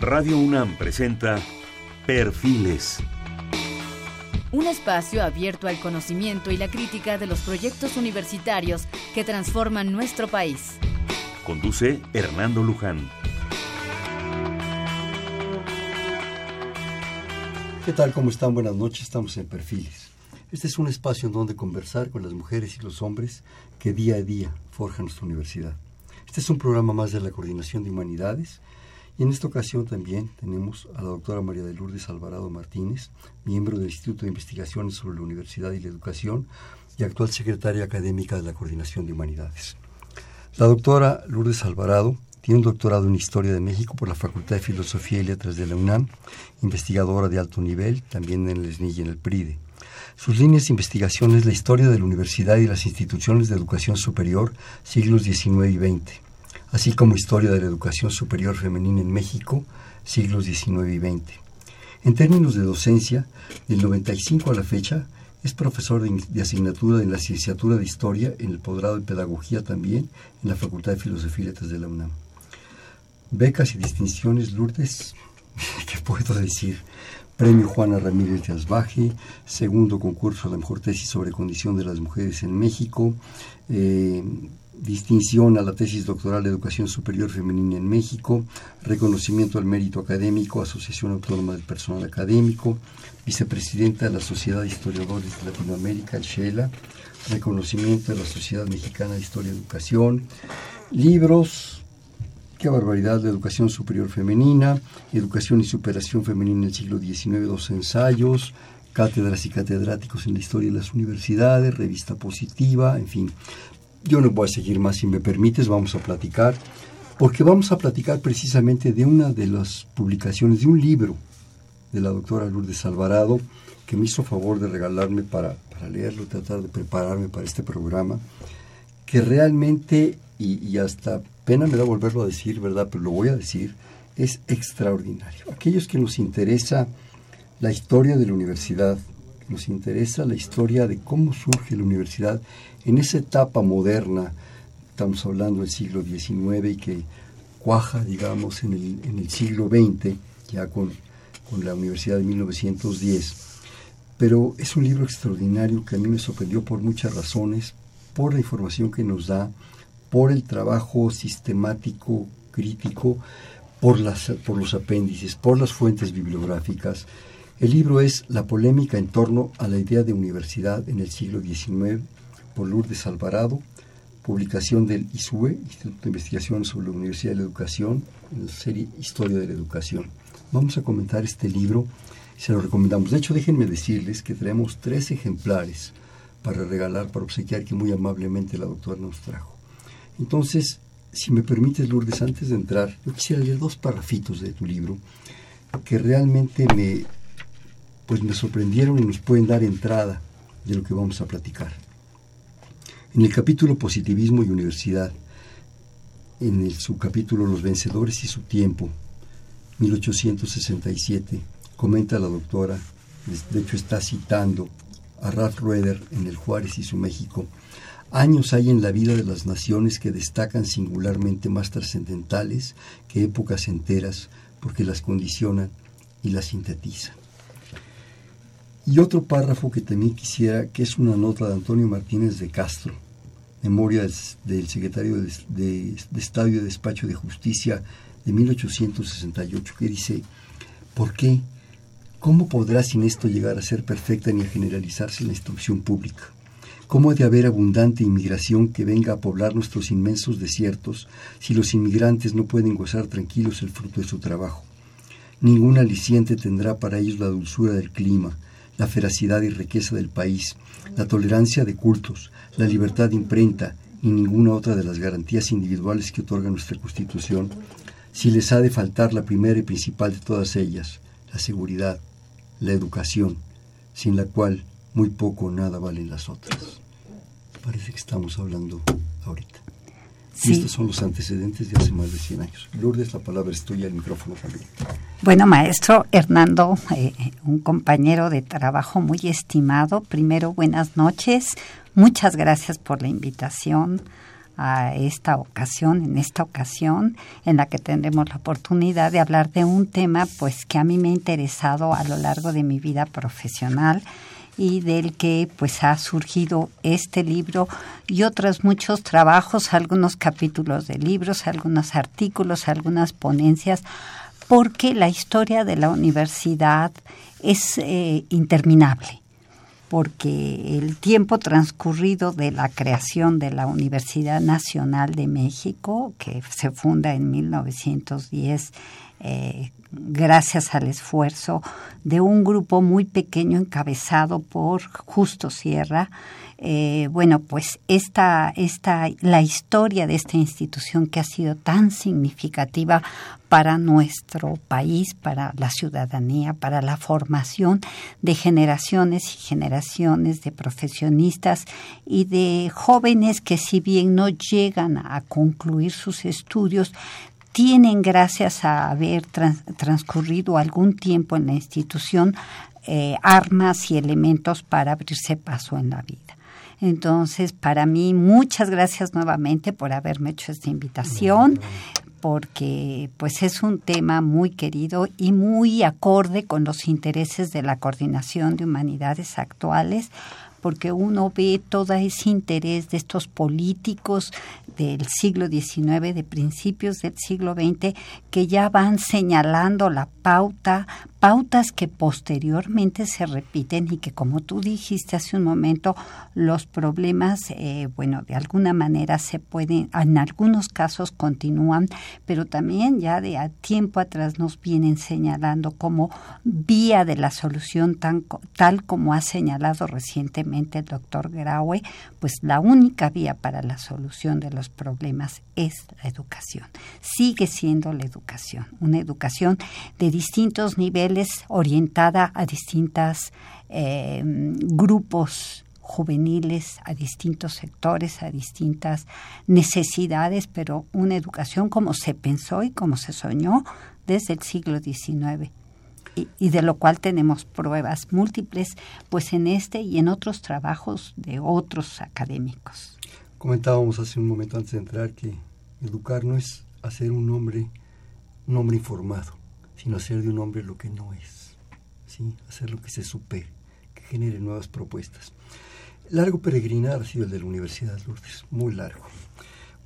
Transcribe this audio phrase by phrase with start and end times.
[0.00, 1.38] Radio UNAM presenta
[2.06, 3.00] Perfiles.
[4.50, 10.26] Un espacio abierto al conocimiento y la crítica de los proyectos universitarios que transforman nuestro
[10.26, 10.78] país.
[11.44, 13.10] Conduce Hernando Luján.
[17.84, 18.14] ¿Qué tal?
[18.14, 18.54] ¿Cómo están?
[18.54, 19.02] Buenas noches.
[19.02, 20.08] Estamos en Perfiles.
[20.50, 23.44] Este es un espacio en donde conversar con las mujeres y los hombres
[23.78, 25.76] que día a día forjan nuestra universidad.
[26.26, 28.62] Este es un programa más de la Coordinación de Humanidades
[29.18, 33.10] y en esta ocasión también tenemos a la doctora María de Lourdes Alvarado Martínez,
[33.44, 36.46] miembro del Instituto de Investigaciones sobre la Universidad y la Educación
[36.98, 39.76] y actual secretaria académica de la Coordinación de Humanidades.
[40.56, 44.62] La doctora Lourdes Alvarado tiene un doctorado en Historia de México por la Facultad de
[44.62, 46.08] Filosofía y Letras de la UNAM,
[46.62, 49.58] investigadora de alto nivel, también en el SNI y en el PRIDE.
[50.16, 53.96] Sus líneas de investigación es la historia de la universidad y las instituciones de educación
[53.96, 54.52] superior
[54.82, 56.20] siglos XIX y XX,
[56.72, 59.64] así como historia de la educación superior femenina en México
[60.04, 61.22] siglos XIX y XX.
[62.02, 63.26] En términos de docencia,
[63.68, 65.06] del 95 a la fecha,
[65.42, 69.62] es profesor de, de, asignatura en la licenciatura de Historia, en el posgrado de Pedagogía
[69.62, 70.08] también,
[70.42, 72.10] en la Facultad de Filosofía y Letras de la UNAM.
[73.30, 75.14] Becas y distinciones, Lourdes,
[75.86, 76.78] ¿qué puedo decir?
[77.36, 79.12] Premio Juana Ramírez de Asbaje,
[79.46, 83.14] segundo concurso a la mejor tesis sobre condición de las mujeres en México,
[83.70, 84.22] eh,
[84.82, 88.44] distinción a la tesis doctoral de educación superior femenina en México,
[88.82, 92.78] reconocimiento al mérito académico, Asociación Autónoma del Personal Académico,
[93.26, 96.70] vicepresidenta de la Sociedad de Historiadores de Latinoamérica, el SHELA,
[97.28, 100.22] reconocimiento de la Sociedad Mexicana de Historia y Educación,
[100.90, 101.80] libros,
[102.60, 104.78] Qué barbaridad, la educación superior femenina,
[105.14, 108.52] educación y superación femenina en el siglo XIX, dos ensayos,
[108.92, 113.32] cátedras y catedráticos en la historia de las universidades, revista positiva, en fin.
[114.04, 116.54] Yo no voy a seguir más si me permites, vamos a platicar,
[117.18, 121.16] porque vamos a platicar precisamente de una de las publicaciones, de un libro
[121.92, 123.40] de la doctora Lourdes Alvarado,
[123.86, 128.18] que me hizo favor de regalarme para, para leerlo, tratar de prepararme para este programa,
[129.04, 132.88] que realmente, y, y hasta pena me da volverlo a decir, ¿verdad?
[132.90, 133.74] Pero lo voy a decir,
[134.16, 135.44] es extraordinario.
[135.52, 136.86] Aquellos que nos interesa
[137.60, 138.98] la historia de la universidad,
[139.48, 142.40] nos interesa la historia de cómo surge la universidad
[142.84, 144.32] en esa etapa moderna,
[144.90, 147.02] estamos hablando del siglo XIX y que
[147.58, 150.16] cuaja, digamos, en el, siglo XX,
[150.50, 150.92] ya con,
[151.62, 153.34] la Universidad de 1910.
[154.16, 157.74] Pero es un libro extraordinario que a mí me sorprendió por muchas razones,
[158.14, 159.50] por la información que nos da,
[160.10, 163.18] por el trabajo sistemático, crítico,
[163.80, 167.06] por los apéndices, por las fuentes bibliográficas.
[167.58, 171.40] El libro es La polémica en torno a la idea de universidad en el siglo
[171.40, 172.00] XIX,
[172.54, 173.60] por Lourdes Alvarado,
[174.22, 178.88] publicación del ISUE, Instituto de Investigación sobre la Universidad de la Educación, en la serie
[178.98, 180.06] Historia de la Educación.
[180.52, 181.86] Vamos a comentar este libro
[182.40, 183.10] se lo recomendamos.
[183.10, 185.92] De hecho, déjenme decirles que traemos tres ejemplares
[186.42, 189.54] para regalar, para obsequiar, que muy amablemente la doctora nos trajo.
[190.18, 190.80] Entonces,
[191.12, 194.96] si me permites, Lourdes, antes de entrar, yo quisiera leer dos parrafitos de tu libro
[195.84, 197.04] que realmente me,
[198.06, 200.22] pues me sorprendieron y nos pueden dar entrada
[200.64, 201.74] de lo que vamos a platicar.
[203.12, 205.12] En el capítulo Positivismo y Universidad,
[206.40, 208.88] en el subcapítulo Los vencedores y su tiempo,
[209.78, 211.40] 1867,
[211.76, 212.78] comenta la doctora,
[213.50, 214.68] de hecho está citando
[215.22, 217.46] a Ralph Rueder en El Juárez y su México,
[218.12, 222.74] Años hay en la vida de las naciones que destacan singularmente más trascendentales
[223.06, 225.70] que épocas enteras porque las condicionan
[226.24, 227.19] y las sintetizan.
[228.90, 232.92] Y otro párrafo que también quisiera, que es una nota de Antonio Martínez de Castro,
[233.62, 234.04] memoria
[234.44, 237.84] del secretario de, de, de Estado y de Despacho de Justicia
[238.24, 240.22] de 1868, que dice,
[240.92, 241.38] ¿por qué?
[242.18, 246.24] ¿Cómo podrá sin esto llegar a ser perfecta ni a generalizarse la instrucción pública?
[246.88, 251.06] ¿Cómo ha de haber abundante inmigración que venga a poblar nuestros inmensos desiertos
[251.38, 254.64] si los inmigrantes no pueden gozar tranquilos el fruto de su trabajo?
[255.40, 258.36] Ningún aliciente tendrá para ellos la dulzura del clima,
[258.80, 260.56] la feracidad y riqueza del país,
[260.96, 266.10] la tolerancia de cultos, la libertad de imprenta y ninguna otra de las garantías individuales
[266.10, 267.50] que otorga nuestra Constitución,
[268.14, 271.00] si les ha de faltar la primera y principal de todas ellas,
[271.30, 272.00] la seguridad,
[272.60, 273.36] la educación,
[273.92, 276.80] sin la cual muy poco o nada valen las otras.
[277.62, 278.80] Parece que estamos hablando
[279.26, 279.69] ahorita.
[280.34, 280.50] Sí.
[280.50, 282.68] Y estos son los antecedentes de hace más de 100 años.
[282.80, 284.64] Lourdes, la palabra es tuya, el micrófono también.
[285.22, 287.12] Bueno, maestro Hernando, eh,
[287.44, 291.56] un compañero de trabajo muy estimado, primero buenas noches,
[291.94, 294.00] muchas gracias por la invitación
[294.56, 297.16] a esta ocasión, en esta ocasión
[297.46, 300.98] en la que tendremos la oportunidad de hablar de un tema pues que a mí
[300.98, 304.02] me ha interesado a lo largo de mi vida profesional
[304.60, 307.66] y del que pues ha surgido este libro
[308.06, 313.82] y otros muchos trabajos, algunos capítulos de libros, algunos artículos, algunas ponencias,
[314.48, 316.92] porque la historia de la universidad
[317.42, 319.22] es eh, interminable
[319.88, 326.70] porque el tiempo transcurrido de la creación de la Universidad Nacional de México, que se
[326.70, 328.72] funda en 1910,
[329.20, 331.62] eh, gracias al esfuerzo
[332.04, 336.08] de un grupo muy pequeño encabezado por Justo Sierra,
[336.62, 343.02] eh, bueno, pues esta, esta, la historia de esta institución que ha sido tan significativa
[343.48, 347.80] para nuestro país, para la ciudadanía, para la formación
[348.20, 351.64] de generaciones y generaciones de profesionistas
[352.06, 356.92] y de jóvenes que si bien no llegan a concluir sus estudios,
[357.52, 362.34] tienen, gracias a haber transcurrido algún tiempo en la institución,
[362.86, 366.36] eh, armas y elementos para abrirse paso en la vida.
[366.80, 371.60] Entonces, para mí, muchas gracias nuevamente por haberme hecho esta invitación,
[372.20, 377.76] porque pues es un tema muy querido y muy acorde con los intereses de la
[377.76, 380.10] coordinación de humanidades actuales,
[380.60, 384.32] porque uno ve todo ese interés de estos políticos
[384.76, 387.94] del siglo XIX, de principios del siglo XX,
[388.30, 390.86] que ya van señalando la pauta,
[391.20, 395.94] pautas que posteriormente se repiten y que, como tú dijiste hace un momento,
[396.34, 401.88] los problemas, eh, bueno, de alguna manera se pueden, en algunos casos continúan,
[402.24, 406.10] pero también ya de a tiempo atrás nos vienen señalando como
[406.42, 408.24] vía de la solución tan,
[408.56, 411.82] tal como ha señalado recientemente el doctor Graue,
[412.18, 416.66] pues la única vía para la solución de los problemas es la educación.
[417.02, 419.58] Sigue siendo la educación, una educación
[419.98, 421.09] de distintos niveles
[421.48, 423.32] orientada a distintos
[423.68, 429.06] eh, grupos juveniles, a distintos sectores, a distintas
[429.46, 433.64] necesidades, pero una educación como se pensó y como se soñó
[434.06, 435.50] desde el siglo XIX.
[436.16, 438.76] Y, y, de lo cual tenemos pruebas múltiples,
[439.08, 442.98] pues en este y en otros trabajos de otros académicos.
[443.38, 445.34] Comentábamos hace un momento antes de entrar que
[445.80, 447.70] educar no es hacer un hombre,
[448.46, 449.32] un hombre informado,
[449.82, 451.56] sino hacer de un hombre lo que no es,
[452.06, 452.34] ¿sí?
[452.48, 453.46] hacer lo que se supere,
[453.94, 455.32] que genere nuevas propuestas.
[456.10, 459.06] Largo peregrinar ha sido el de la Universidad Lourdes, muy largo.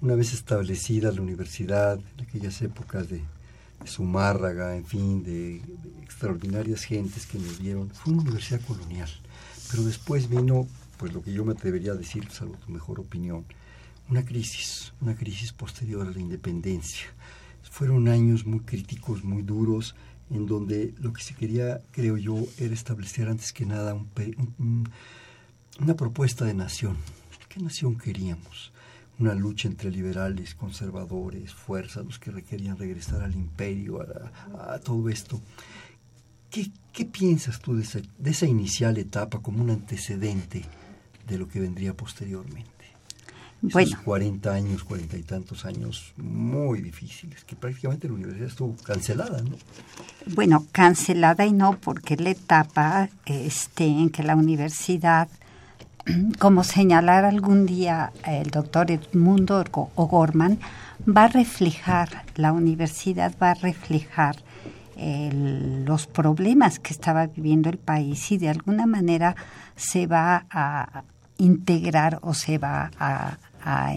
[0.00, 6.02] Una vez establecida la universidad, en aquellas épocas de, de Zumárraga, en fin, de, de,
[6.02, 9.10] extraordinarias gentes que nos dieron, fue una universidad colonial.
[9.70, 10.66] Pero después vino,
[10.98, 13.44] pues lo que yo me atrevería a decir, salvo tu mejor opinión,
[14.10, 17.06] una crisis, una crisis posterior a la independencia
[17.74, 19.96] fueron años muy críticos, muy duros,
[20.30, 24.08] en donde lo que se quería, creo yo, era establecer antes que nada un,
[24.58, 24.88] un,
[25.80, 26.96] una propuesta de nación.
[27.48, 28.70] ¿Qué nación queríamos?
[29.18, 35.08] Una lucha entre liberales, conservadores, fuerzas, los que requerían regresar al imperio, a, a todo
[35.08, 35.40] esto.
[36.50, 40.62] ¿Qué, ¿Qué, piensas tú de esa, de esa inicial etapa como un antecedente
[41.26, 42.73] de lo que vendría posteriormente?
[43.72, 43.96] Bueno.
[44.04, 49.56] 40 años, 40 y tantos años muy difíciles, que prácticamente la universidad estuvo cancelada, ¿no?
[50.34, 55.28] Bueno, cancelada y no, porque la etapa este, en que la universidad,
[56.38, 60.58] como señalar algún día el doctor Edmundo O'Gorman,
[61.08, 64.36] va a reflejar, la universidad va a reflejar
[64.96, 69.34] el, los problemas que estaba viviendo el país y de alguna manera
[69.74, 71.02] se va a
[71.38, 73.92] integrar o se va a a,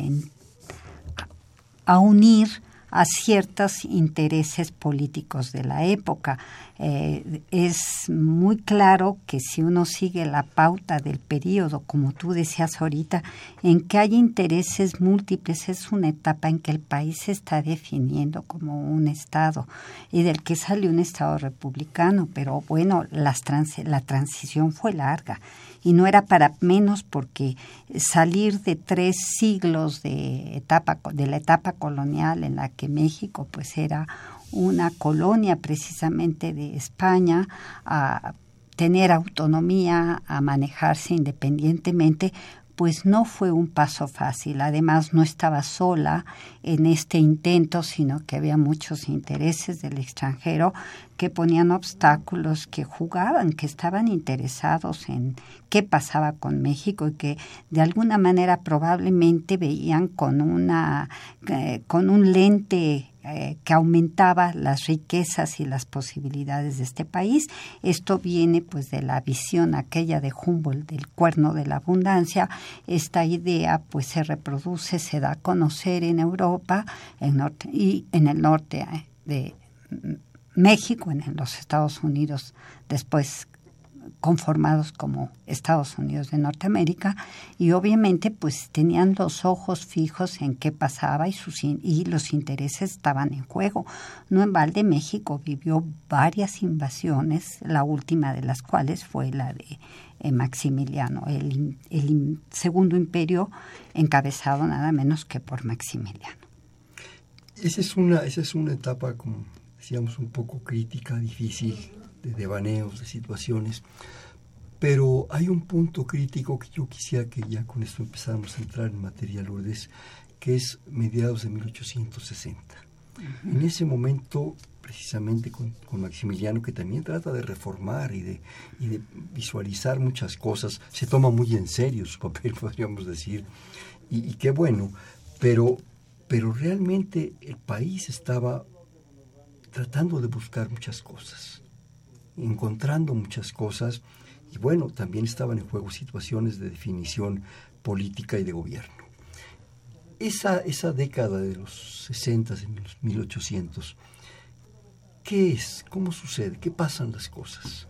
[1.86, 6.40] a unir a ciertos intereses políticos de la época.
[6.80, 12.82] Eh, es muy claro que si uno sigue la pauta del periodo, como tú decías
[12.82, 13.24] ahorita,
[13.64, 18.44] en que hay intereses múltiples, es una etapa en que el país se está definiendo
[18.44, 19.68] como un Estado
[20.12, 25.40] y del que sale un Estado republicano, pero bueno, las trans la transición fue larga
[25.84, 27.56] y no era para menos porque
[27.96, 33.78] salir de tres siglos de etapa de la etapa colonial en la que México pues
[33.78, 34.08] era
[34.52, 37.48] una colonia precisamente de España
[37.86, 38.34] a
[38.76, 42.32] tener autonomía, a manejarse independientemente,
[42.76, 44.62] pues no fue un paso fácil.
[44.62, 46.26] Además, no estaba sola
[46.62, 50.74] en este intento, sino que había muchos intereses del extranjero
[51.18, 55.36] que ponían obstáculos, que jugaban, que estaban interesados en
[55.70, 57.38] qué pasaba con México y que
[57.70, 61.10] de alguna manera probablemente veían con una
[61.48, 67.48] eh, con un lente eh, que aumentaba las riquezas y las posibilidades de este país.
[67.84, 72.48] Esto viene pues de la visión aquella de Humboldt del cuerno de la abundancia.
[72.86, 76.86] Esta idea pues se reproduce, se da a conocer en Europa
[77.20, 79.56] en norte, y en el norte eh, de
[80.58, 82.56] México, en los Estados Unidos,
[82.90, 83.48] después
[84.20, 87.16] conformados como Estados Unidos de Norteamérica
[87.60, 92.92] y obviamente pues tenían los ojos fijos en qué pasaba y, sus, y los intereses
[92.92, 93.86] estaban en juego.
[94.30, 99.78] No en balde México vivió varias invasiones, la última de las cuales fue la de
[100.22, 103.52] eh, Maximiliano, el, el segundo imperio
[103.94, 106.48] encabezado nada menos que por Maximiliano.
[107.62, 109.46] Esa es una, esa es una etapa como
[109.88, 111.78] decíamos, un poco crítica, difícil,
[112.22, 113.84] de devaneos, de situaciones.
[114.80, 118.88] Pero hay un punto crítico que yo quisiera que ya con esto empezáramos a entrar
[118.88, 119.90] en materia, Lourdes,
[120.42, 122.62] que es mediados de 1860.
[123.46, 128.42] En ese momento, precisamente con, Maximiliano, que también trata de reformar y de,
[128.82, 129.02] y de
[129.34, 133.46] visualizar muchas cosas, se toma muy en serio su papel, podríamos decir,
[134.10, 134.92] y, y qué bueno,
[135.40, 135.78] pero,
[136.28, 138.66] pero realmente el país estaba
[139.78, 141.62] tratando de buscar muchas cosas,
[142.36, 144.02] encontrando muchas cosas
[144.52, 147.44] y bueno, también estaban en juego situaciones de definición
[147.84, 149.04] política y de gobierno.
[150.18, 153.96] Esa, esa década de los 60, de los 1800,
[155.24, 155.86] ¿qué es?
[155.92, 156.58] ¿Cómo sucede?
[156.58, 157.88] ¿Qué pasan las cosas?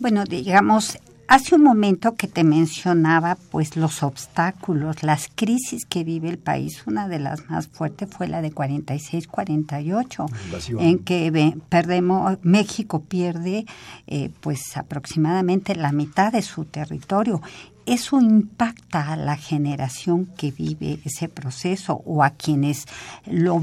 [0.00, 0.98] Bueno, digamos,
[1.30, 6.82] Hace un momento que te mencionaba pues los obstáculos, las crisis que vive el país.
[6.88, 13.64] Una de las más fuertes fue la de 46-48, en que perdemos México pierde
[14.08, 17.40] eh, pues aproximadamente la mitad de su territorio.
[17.86, 22.86] Eso impacta a la generación que vive ese proceso o a quienes
[23.26, 23.62] lo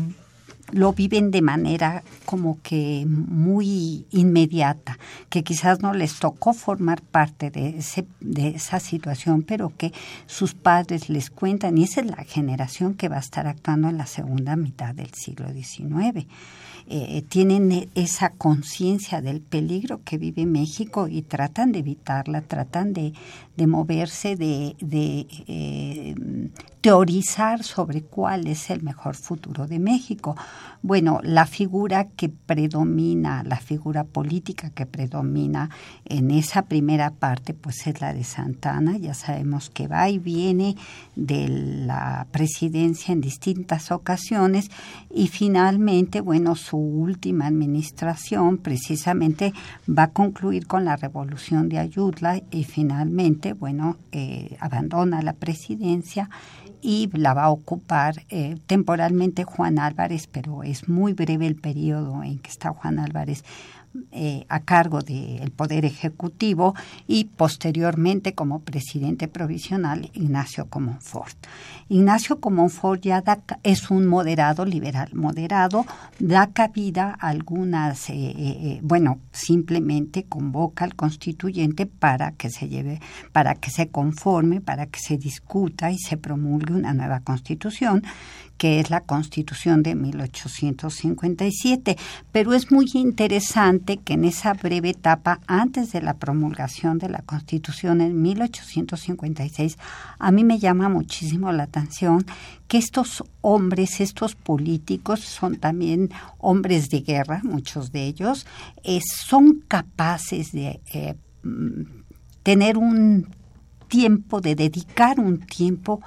[0.71, 4.97] lo viven de manera como que muy inmediata,
[5.29, 9.93] que quizás no les tocó formar parte de, ese, de esa situación, pero que
[10.25, 13.97] sus padres les cuentan y esa es la generación que va a estar actuando en
[13.97, 16.27] la segunda mitad del siglo XIX.
[16.89, 23.11] Eh, tienen esa conciencia del peligro que vive México y tratan de evitarla, tratan de,
[23.57, 26.15] de moverse, de, de eh,
[26.79, 30.37] teorizar sobre cuál es el mejor futuro de México.
[30.81, 35.69] Bueno, la figura que predomina, la figura política que predomina
[36.05, 38.97] en esa primera parte, pues es la de Santana.
[38.97, 40.75] Ya sabemos que va y viene
[41.15, 44.69] de la presidencia en distintas ocasiones
[45.09, 49.53] y finalmente, bueno, su última administración precisamente
[49.87, 56.29] va a concluir con la revolución de Ayutla y finalmente, bueno, eh, abandona la presidencia
[56.81, 62.23] y la va a ocupar eh, temporalmente Juan Álvarez, pero es muy breve el periodo
[62.23, 63.43] en que está Juan Álvarez
[64.11, 66.75] eh, a cargo del Poder Ejecutivo
[67.07, 71.37] y posteriormente como presidente provisional Ignacio Comonfort.
[71.89, 73.23] Ignacio Comonfort ya
[73.63, 75.85] es un moderado, liberal moderado,
[76.19, 82.99] da cabida a algunas, eh, bueno, simplemente convoca al constituyente para que se lleve,
[83.31, 88.03] para que se conforme, para que se discuta y se promulgue una nueva constitución
[88.57, 91.97] que es la Constitución de 1857.
[92.31, 97.19] Pero es muy interesante que en esa breve etapa, antes de la promulgación de la
[97.19, 99.77] Constitución en 1856,
[100.19, 102.25] a mí me llama muchísimo la atención
[102.67, 108.45] que estos hombres, estos políticos, son también hombres de guerra, muchos de ellos,
[108.83, 111.83] eh, son capaces de eh, mm,
[112.43, 113.27] tener un
[113.87, 116.01] tiempo, de dedicar un tiempo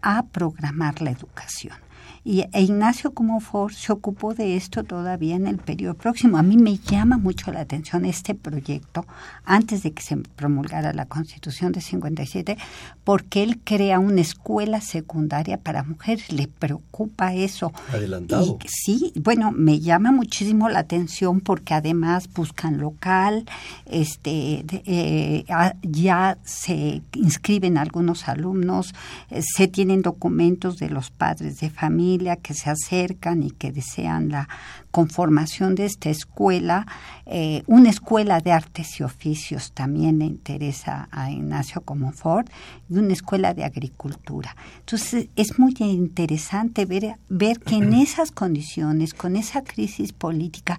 [0.00, 1.76] a programar la educación.
[2.24, 6.38] Y e Ignacio Comonfort se ocupó de esto todavía en el periodo próximo.
[6.38, 9.06] A mí me llama mucho la atención este proyecto
[9.44, 12.58] antes de que se promulgara la Constitución de 57,
[13.04, 16.32] porque él crea una escuela secundaria para mujeres.
[16.32, 17.72] Le preocupa eso.
[17.92, 18.58] Adelantado.
[18.66, 23.46] sí, bueno, me llama muchísimo la atención porque además buscan local,
[23.86, 25.44] este, eh,
[25.82, 28.94] ya se inscriben algunos alumnos,
[29.30, 33.70] eh, se tienen documentos de los padres de familia familia que se acercan y que
[33.70, 34.48] desean la
[34.90, 36.86] conformación de esta escuela.
[37.26, 41.82] Eh, una escuela de artes y oficios también le interesa a Ignacio
[42.14, 42.46] Ford
[42.88, 44.56] y una escuela de agricultura.
[44.80, 50.78] Entonces es muy interesante ver, ver que en esas condiciones, con esa crisis política,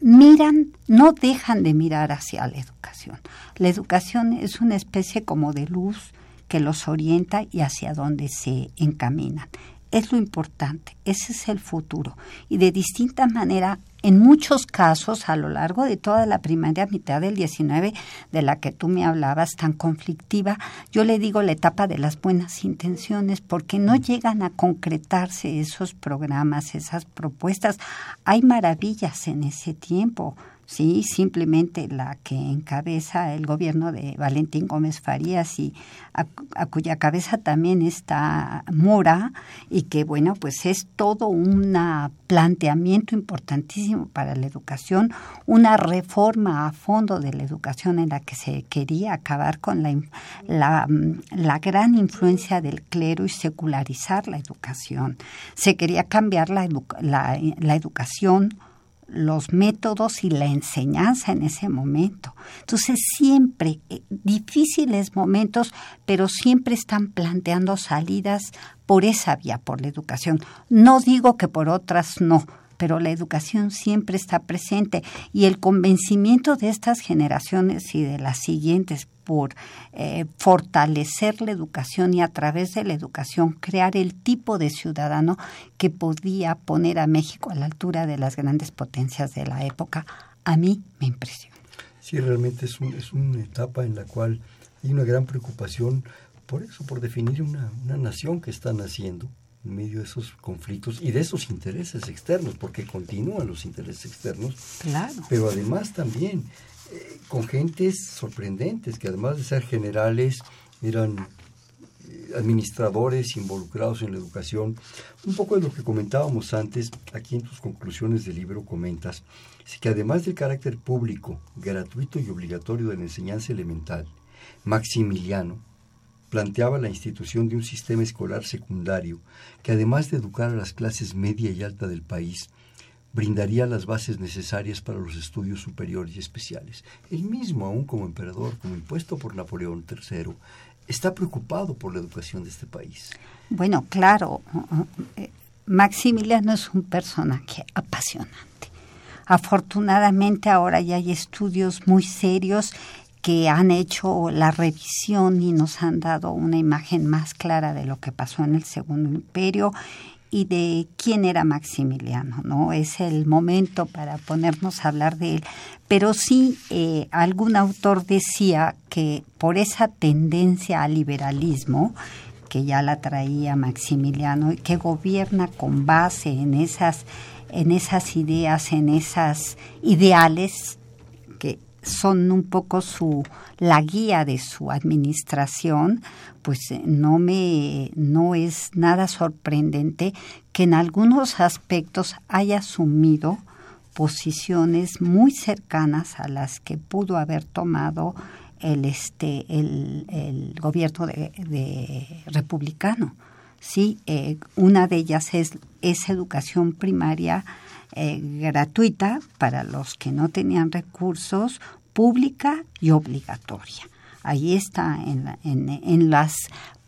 [0.00, 3.18] miran, no dejan de mirar hacia la educación.
[3.56, 6.12] La educación es una especie como de luz
[6.46, 9.48] que los orienta y hacia dónde se encaminan.
[9.90, 12.16] Es lo importante, ese es el futuro.
[12.48, 17.20] Y de distinta manera en muchos casos, a lo largo de toda la primera mitad
[17.20, 17.92] del 19,
[18.32, 20.58] de la que tú me hablabas, tan conflictiva,
[20.90, 25.92] yo le digo la etapa de las buenas intenciones, porque no llegan a concretarse esos
[25.92, 27.78] programas, esas propuestas.
[28.24, 30.34] Hay maravillas en ese tiempo.
[30.70, 35.74] Sí, simplemente la que encabeza el gobierno de Valentín Gómez Farías y
[36.14, 36.26] a,
[36.66, 39.32] cuya cabeza también está Mora
[39.68, 41.76] y que bueno, pues es todo un
[42.28, 45.12] planteamiento importantísimo para la educación,
[45.44, 50.86] una reforma a fondo de la educación en la que se quería acabar con la,
[51.32, 55.18] la, gran influencia del clero y secularizar la educación.
[55.54, 56.68] Se quería cambiar la,
[57.00, 58.54] la educación
[59.10, 62.34] los métodos y la enseñanza en ese momento.
[62.60, 65.72] Entonces siempre, eh, difíciles momentos,
[66.06, 68.52] pero siempre están planteando salidas
[68.86, 70.40] por esa vía, por la educación.
[70.68, 75.02] No digo que por otras no, pero la educación siempre está presente
[75.32, 79.54] y el convencimiento de estas generaciones y de las siguientes por
[79.92, 85.38] eh, fortalecer la educación y a través de la educación crear el tipo de ciudadano
[85.78, 90.04] que podía poner a México a la altura de las grandes potencias de la época,
[90.42, 91.54] a mí me impresiona.
[92.00, 94.40] Sí, realmente es, es una etapa en la cual
[94.82, 96.02] hay una gran preocupación
[96.46, 99.30] por eso, por definir una, una nación que está naciendo
[99.64, 104.56] en medio de esos conflictos y de esos intereses externos, porque continúan los intereses externos.
[104.80, 105.22] Claro.
[105.28, 106.42] Pero además también
[107.28, 110.40] con gentes sorprendentes, que además de ser generales,
[110.82, 111.28] eran
[112.08, 114.76] eh, administradores involucrados en la educación.
[115.24, 119.22] Un poco de lo que comentábamos antes, aquí en tus conclusiones del libro comentas,
[119.64, 124.06] es que además del carácter público, gratuito y obligatorio de la enseñanza elemental,
[124.64, 125.58] Maximiliano,
[126.30, 129.20] planteaba la institución de un sistema escolar secundario
[129.62, 132.48] que además de educar a las clases media y alta del país,
[133.12, 136.84] brindaría las bases necesarias para los estudios superiores y especiales.
[137.10, 140.34] Él mismo, aún como emperador, como impuesto por Napoleón III,
[140.86, 143.10] está preocupado por la educación de este país.
[143.48, 144.42] Bueno, claro,
[145.66, 148.38] Maximiliano es un personaje apasionante.
[149.26, 152.72] Afortunadamente ahora ya hay estudios muy serios
[153.22, 158.00] que han hecho la revisión y nos han dado una imagen más clara de lo
[158.00, 159.72] que pasó en el Segundo Imperio
[160.30, 162.72] y de quién era Maximiliano, ¿no?
[162.72, 165.44] Es el momento para ponernos a hablar de él.
[165.88, 171.94] Pero sí, eh, algún autor decía que por esa tendencia al liberalismo,
[172.48, 177.04] que ya la traía Maximiliano y que gobierna con base en esas,
[177.50, 180.79] en esas ideas, en esas ideales
[181.82, 183.22] son un poco su
[183.58, 186.02] la guía de su administración,
[186.42, 190.12] pues eh, no me no es nada sorprendente
[190.52, 193.38] que en algunos aspectos haya asumido
[193.94, 198.14] posiciones muy cercanas a las que pudo haber tomado
[198.60, 203.14] el este el, el gobierno de, republicano.
[203.58, 207.44] Sí eh, una de ellas es, es educación primaria
[207.92, 211.60] eh, gratuita para los que no tenían recursos,
[211.92, 213.88] pública y obligatoria.
[214.22, 216.36] Ahí está en, en, las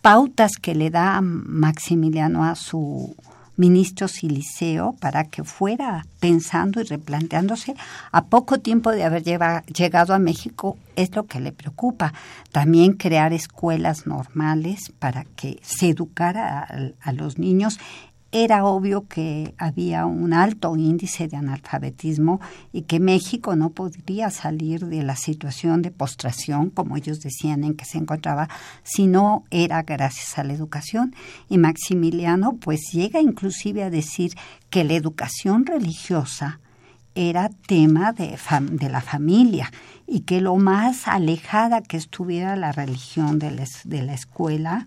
[0.03, 3.17] pautas que le da Maximiliano a su
[3.57, 7.75] ministro Siliceo para que fuera pensando y replanteándose
[8.11, 12.13] a poco tiempo de haber llegado a México es lo que le preocupa.
[12.51, 17.79] También crear escuelas normales para que se educara a los niños
[18.33, 22.41] era obvio que había un alto índice de analfabetismo
[22.73, 27.75] y que México no podría salir de la situación de postración, como ellos decían, en
[27.75, 28.49] que se encontraba,
[28.83, 31.15] si no era gracias a la educación.
[31.51, 34.33] Y Maximiliano pues llega inclusive a decir
[34.71, 36.59] que la educación religiosa
[37.15, 38.39] era tema de,
[38.71, 39.71] de la familia
[40.07, 44.87] y que lo más alejada que estuviera la religión de la escuela,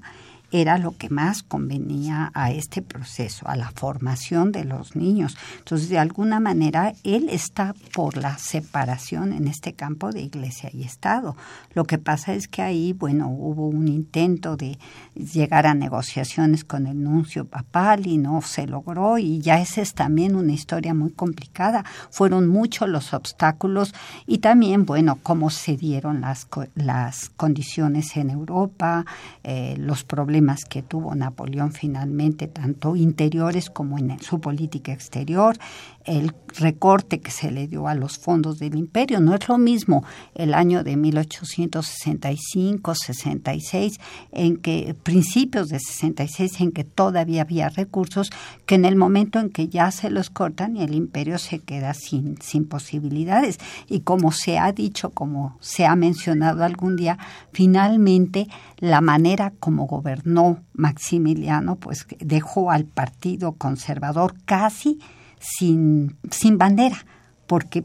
[0.61, 5.37] era lo que más convenía a este proceso, a la formación de los niños.
[5.57, 10.83] Entonces, de alguna manera, él está por la separación en este campo de iglesia y
[10.83, 11.35] Estado.
[11.73, 14.77] Lo que pasa es que ahí, bueno, hubo un intento de
[15.13, 19.93] llegar a negociaciones con el nuncio papal y no se logró y ya esa es
[19.93, 21.83] también una historia muy complicada.
[22.11, 23.93] Fueron muchos los obstáculos
[24.25, 29.05] y también, bueno, cómo se dieron las, las condiciones en Europa,
[29.43, 35.57] eh, los problemas que tuvo Napoleón finalmente, tanto interiores como en su política exterior,
[36.05, 39.19] el recorte que se le dio a los fondos del imperio.
[39.19, 43.99] No es lo mismo el año de 1865, 66,
[44.31, 48.31] en que principios de 66, en que todavía había recursos,
[48.65, 51.93] que en el momento en que ya se los cortan y el imperio se queda
[51.93, 53.59] sin, sin posibilidades.
[53.87, 57.17] Y como se ha dicho, como se ha mencionado algún día,
[57.51, 64.99] finalmente la manera como gobernó Maximiliano, pues dejó al Partido Conservador casi
[65.45, 67.05] sin, sin bandera,
[67.47, 67.83] porque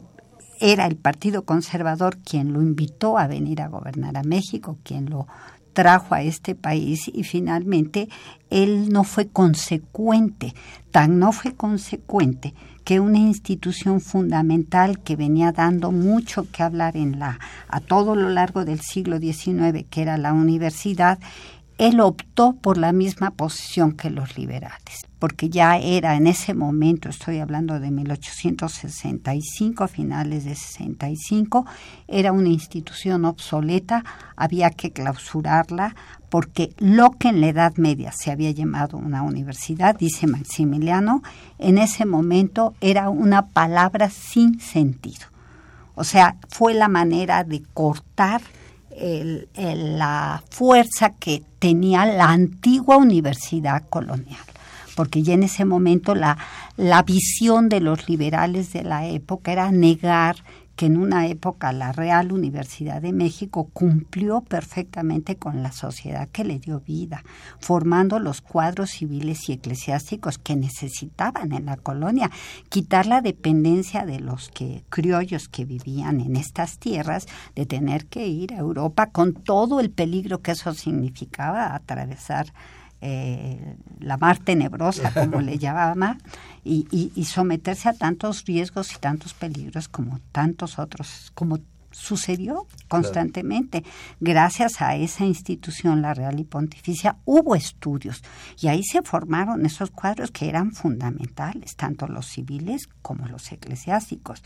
[0.59, 5.27] era el Partido Conservador quien lo invitó a venir a gobernar a México, quien lo
[5.73, 8.09] trajo a este país y finalmente
[8.49, 10.53] él no fue consecuente,
[10.91, 17.19] tan no fue consecuente que una institución fundamental que venía dando mucho que hablar en
[17.19, 21.19] la a todo lo largo del siglo XIX, que era la universidad,
[21.81, 27.09] él optó por la misma posición que los liberales, porque ya era en ese momento,
[27.09, 31.65] estoy hablando de 1865, finales de 65,
[32.07, 34.03] era una institución obsoleta,
[34.35, 35.95] había que clausurarla,
[36.29, 41.23] porque lo que en la Edad Media se había llamado una universidad, dice Maximiliano,
[41.57, 45.25] en ese momento era una palabra sin sentido.
[45.95, 48.43] O sea, fue la manera de cortar
[49.55, 54.41] la fuerza que tenía la antigua universidad colonial,
[54.95, 56.37] porque ya en ese momento la,
[56.77, 60.37] la visión de los liberales de la época era negar
[60.81, 66.43] que en una época la Real Universidad de México cumplió perfectamente con la sociedad que
[66.43, 67.23] le dio vida,
[67.59, 72.31] formando los cuadros civiles y eclesiásticos que necesitaban en la colonia,
[72.69, 78.25] quitar la dependencia de los que criollos que vivían en estas tierras de tener que
[78.25, 82.51] ir a Europa con todo el peligro que eso significaba atravesar
[83.03, 86.17] eh, la mar tenebrosa, como le llamaba,
[86.63, 91.59] y, y, someterse a tantos riesgos y tantos peligros como tantos otros, como
[91.91, 93.83] sucedió constantemente.
[94.19, 98.23] Gracias a esa institución, la Real y Pontificia, hubo estudios
[98.59, 104.43] y ahí se formaron esos cuadros que eran fundamentales, tanto los civiles como los eclesiásticos.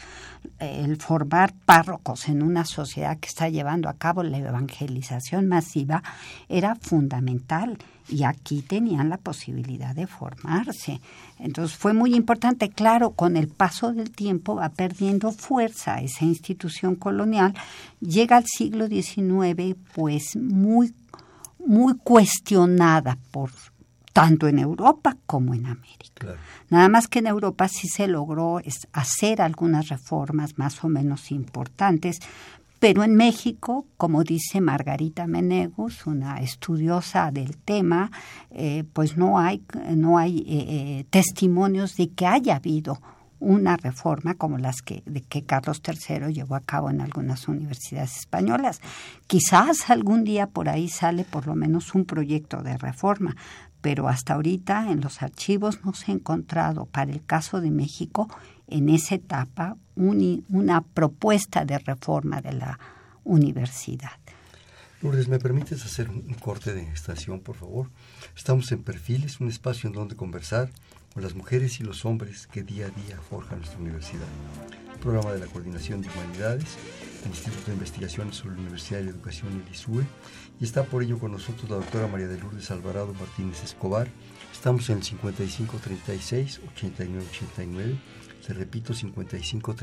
[0.60, 6.04] El formar párrocos en una sociedad que está llevando a cabo la evangelización masiva
[6.50, 11.02] era fundamental y aquí tenían la posibilidad de formarse.
[11.40, 16.96] Entonces fue muy importante, claro, con el paso del tiempo va perdiendo fuerza esa institución
[16.96, 17.54] colonial,
[18.00, 20.94] llega al siglo XIX pues muy,
[21.66, 23.52] muy cuestionada por
[24.16, 26.38] tanto en Europa como en América.
[26.70, 28.62] Nada más que en Europa sí se logró
[28.94, 32.20] hacer algunas reformas más o menos importantes,
[32.80, 38.12] pero en México, como dice Margarita Menegus, una estudiosa del tema,
[38.52, 39.64] eh, pues no hay,
[39.96, 43.02] no hay eh, eh, testimonios de que haya habido
[43.40, 48.18] una reforma como las que, de que Carlos III llevó a cabo en algunas universidades
[48.18, 48.82] españolas.
[49.28, 53.36] Quizás algún día por ahí sale por lo menos un proyecto de reforma,
[53.82, 58.28] pero hasta ahorita en los archivos no se ha encontrado para el caso de México
[58.68, 62.80] en esa etapa una propuesta de reforma de la
[63.24, 64.12] universidad.
[65.02, 67.92] Lourdes, ¿me permites hacer un, corte de estación, por favor?
[68.36, 70.72] Estamos en Perfiles, un espacio en donde conversar
[71.14, 74.26] con las mujeres y los hombres que día a día forjan nuestra universidad.
[75.02, 76.78] programa de la Coordinación de Humanidades,
[77.24, 80.06] el Instituto de Investigaciones sobre la Universidad de Educación, el ISUE,
[80.60, 84.08] y está por ello con nosotros la doctora María de Lourdes Alvarado Martínez Escobar.
[84.52, 87.98] Estamos en el 5536 8989
[88.46, 89.76] te repito, 55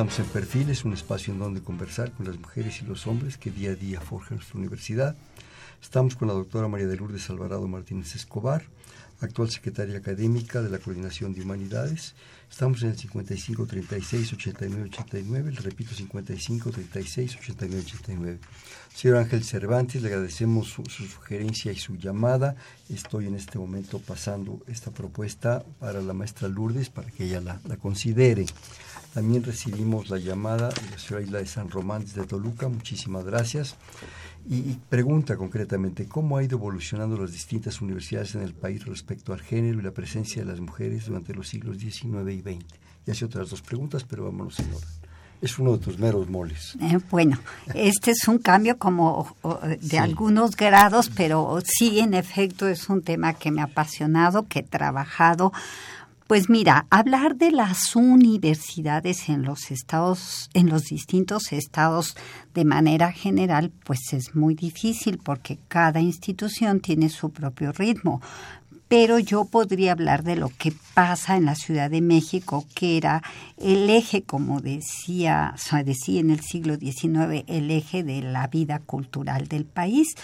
[0.00, 3.50] estamos en Perfiles, un espacio en donde conversar con las mujeres y los hombres que
[3.50, 5.14] día a día forjan nuestra universidad.
[5.82, 8.62] Estamos con la doctora María de Lourdes Alvarado Martínez Escobar,
[9.20, 12.14] actual secretaria académica de la Coordinación de Humanidades.
[12.50, 18.38] Estamos en el 55 36 89 89, le repito 55 36 89 89.
[18.94, 22.56] Señor Ángel Cervantes, le agradecemos su, sugerencia y su llamada.
[22.88, 27.76] Estoy en este momento pasando esta propuesta para la maestra Lourdes para que ella la,
[27.76, 28.46] considere.
[29.14, 32.68] También recibimos la llamada de la señora Isla de San Román desde Toluca.
[32.68, 33.76] Muchísimas gracias.
[34.48, 39.40] Y, pregunta concretamente, ¿cómo ha ido evolucionando las distintas universidades en el país respecto al
[39.40, 42.64] género y la presencia de las mujeres durante los siglos XIX y XX?
[43.06, 44.88] Y hace otras dos preguntas, pero vámonos en orden.
[45.42, 46.76] Es uno de tus meros moles.
[46.80, 47.38] Eh, bueno,
[47.74, 49.34] este es un cambio como
[49.80, 54.58] de algunos grados, pero sí, en efecto, es un tema que me ha apasionado, que
[54.60, 55.52] he trabajado
[56.30, 62.16] pues mira, hablar de las universidades en los estados, en los distintos estados
[62.54, 68.22] de manera general, pues es muy difícil porque cada institución tiene su propio ritmo.
[68.86, 73.24] Pero yo podría hablar de lo que pasa en la Ciudad de México, que era
[73.56, 79.48] el eje, como decía, decía en el siglo XIX, el eje de la vida cultural
[79.48, 80.14] del país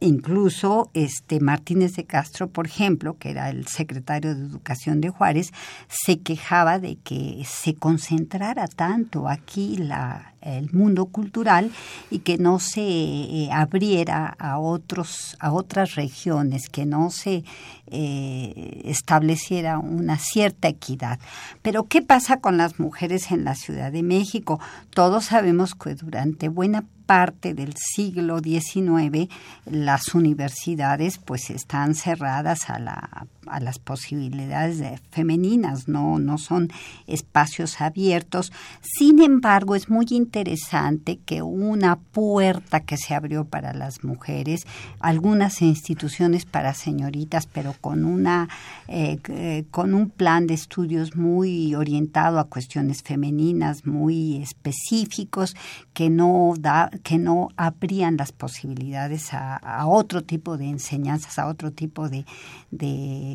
[0.00, 5.52] incluso este Martínez de Castro, por ejemplo, que era el secretario de Educación de Juárez,
[5.88, 11.70] se quejaba de que se concentrara tanto aquí la, el mundo cultural
[12.10, 17.44] y que no se eh, abriera a otros a otras regiones que no se
[17.86, 21.18] eh, estableciera una cierta equidad
[21.62, 26.48] pero qué pasa con las mujeres en la Ciudad de México todos sabemos que durante
[26.48, 29.28] buena parte del siglo XIX
[29.66, 36.70] las universidades pues están cerradas a, la, a las posibilidades femeninas, no, no son
[37.08, 38.52] espacios abiertos.
[38.80, 44.66] Sin embargo, es muy interesante que una puerta que se abrió para las mujeres,
[45.00, 48.48] algunas instituciones para señoritas, pero con una
[48.92, 55.54] eh, eh, con un plan de estudios muy orientado a cuestiones femeninas, muy específicos,
[55.92, 61.70] que no da, que no abrían las posibilidades a, otro tipo de enseñanzas, a otro
[61.70, 62.24] tipo de,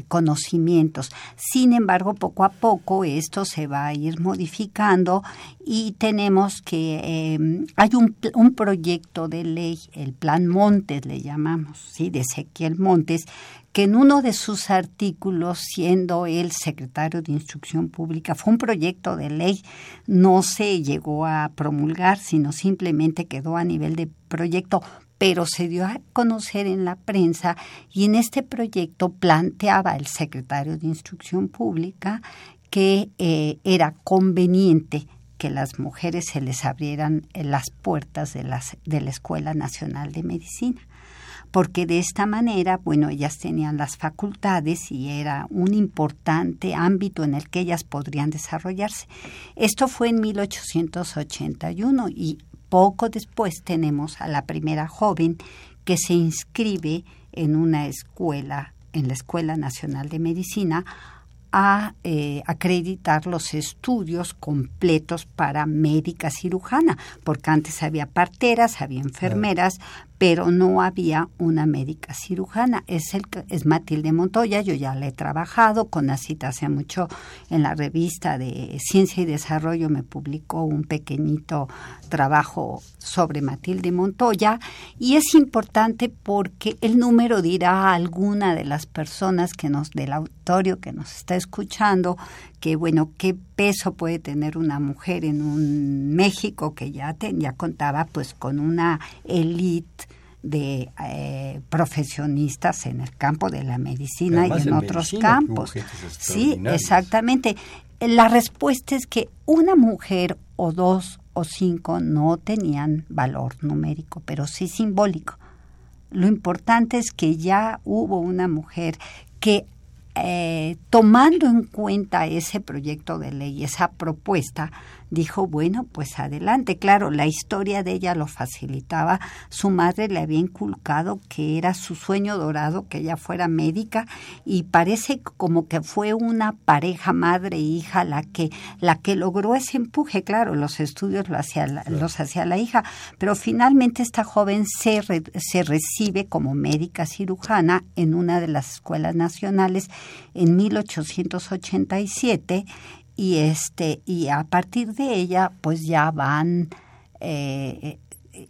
[0.08, 1.12] conocimientos.
[1.36, 5.23] Sin embargo, poco a poco esto se va a ir modificando
[5.65, 12.09] y tenemos que eh, hay un, proyecto de ley, el Plan Montes le llamamos, sí,
[12.09, 13.25] de Ezequiel Montes,
[13.71, 19.17] que en uno de sus artículos, siendo el secretario de Instrucción Pública, fue un proyecto
[19.17, 19.61] de ley,
[20.07, 24.81] no se llegó a promulgar, sino simplemente quedó a nivel de proyecto,
[25.17, 27.57] pero se dio a conocer en la prensa
[27.91, 32.21] y en este proyecto planteaba el secretario de Instrucción Pública
[32.69, 39.01] que eh, era conveniente que las mujeres se les abrieran las puertas de, las, de
[39.01, 40.81] la Escuela Nacional de Medicina
[41.55, 47.33] porque de esta manera, bueno, ellas tenían las facultades y era un importante ámbito en
[47.33, 49.07] el que ellas podrían desarrollarse.
[49.55, 55.37] Esto fue en 1881 y poco después tenemos a la primera joven
[55.85, 60.83] que se inscribe en una escuela, en la Escuela Nacional de Medicina,
[61.57, 69.79] a eh, acreditar los estudios completos para médica cirujana, porque antes había parteras, había enfermeras,
[70.17, 72.84] pero no había una médica cirujana.
[72.88, 77.08] Es, el, es Matilde Montoya, yo ya la he trabajado con la cita hace mucho
[77.49, 81.67] en la revista de Ciencia y Desarrollo, me publicó un pequeñito
[82.10, 84.60] trabajo sobre Matilde Montoya
[84.97, 90.13] y es importante porque el número dirá a alguna de las personas que nos, del
[90.13, 92.17] auditorio que nos está escuchando,
[92.65, 98.06] que bueno, qué peso puede tener una mujer en un México que ya, ya contaba
[98.06, 100.08] pues con una élite
[100.41, 105.73] de eh, profesionistas en el campo de la medicina y en, otros campos.
[106.17, 107.56] Sí, exactamente.
[107.99, 114.47] La respuesta es que una mujer o dos o cinco no tenían valor numérico, pero
[114.47, 115.38] sí simbólico.
[116.10, 118.97] Lo importante es que ya hubo una mujer
[119.39, 119.67] que
[120.15, 124.71] eh, tomando en cuenta ese proyecto de ley, esa propuesta,
[125.09, 126.77] dijo, bueno, pues adelante.
[126.77, 129.19] Claro, la historia de ella lo facilitaba.
[129.49, 134.07] Su madre le había inculcado que era su sueño dorado, que ella fuera médica,
[134.45, 139.55] y parece como que fue una pareja madre e hija la que, la que logró
[139.55, 140.23] ese empuje.
[140.23, 142.83] Claro, los estudios lo hacía los hacía la hija,
[143.17, 145.01] pero finalmente esta joven se,
[145.37, 149.89] se recibe como médica cirujana en una de las escuelas nacionales
[150.33, 152.65] en 1887
[153.15, 156.69] y este y a partir de ella pues ya van
[157.19, 157.99] eh,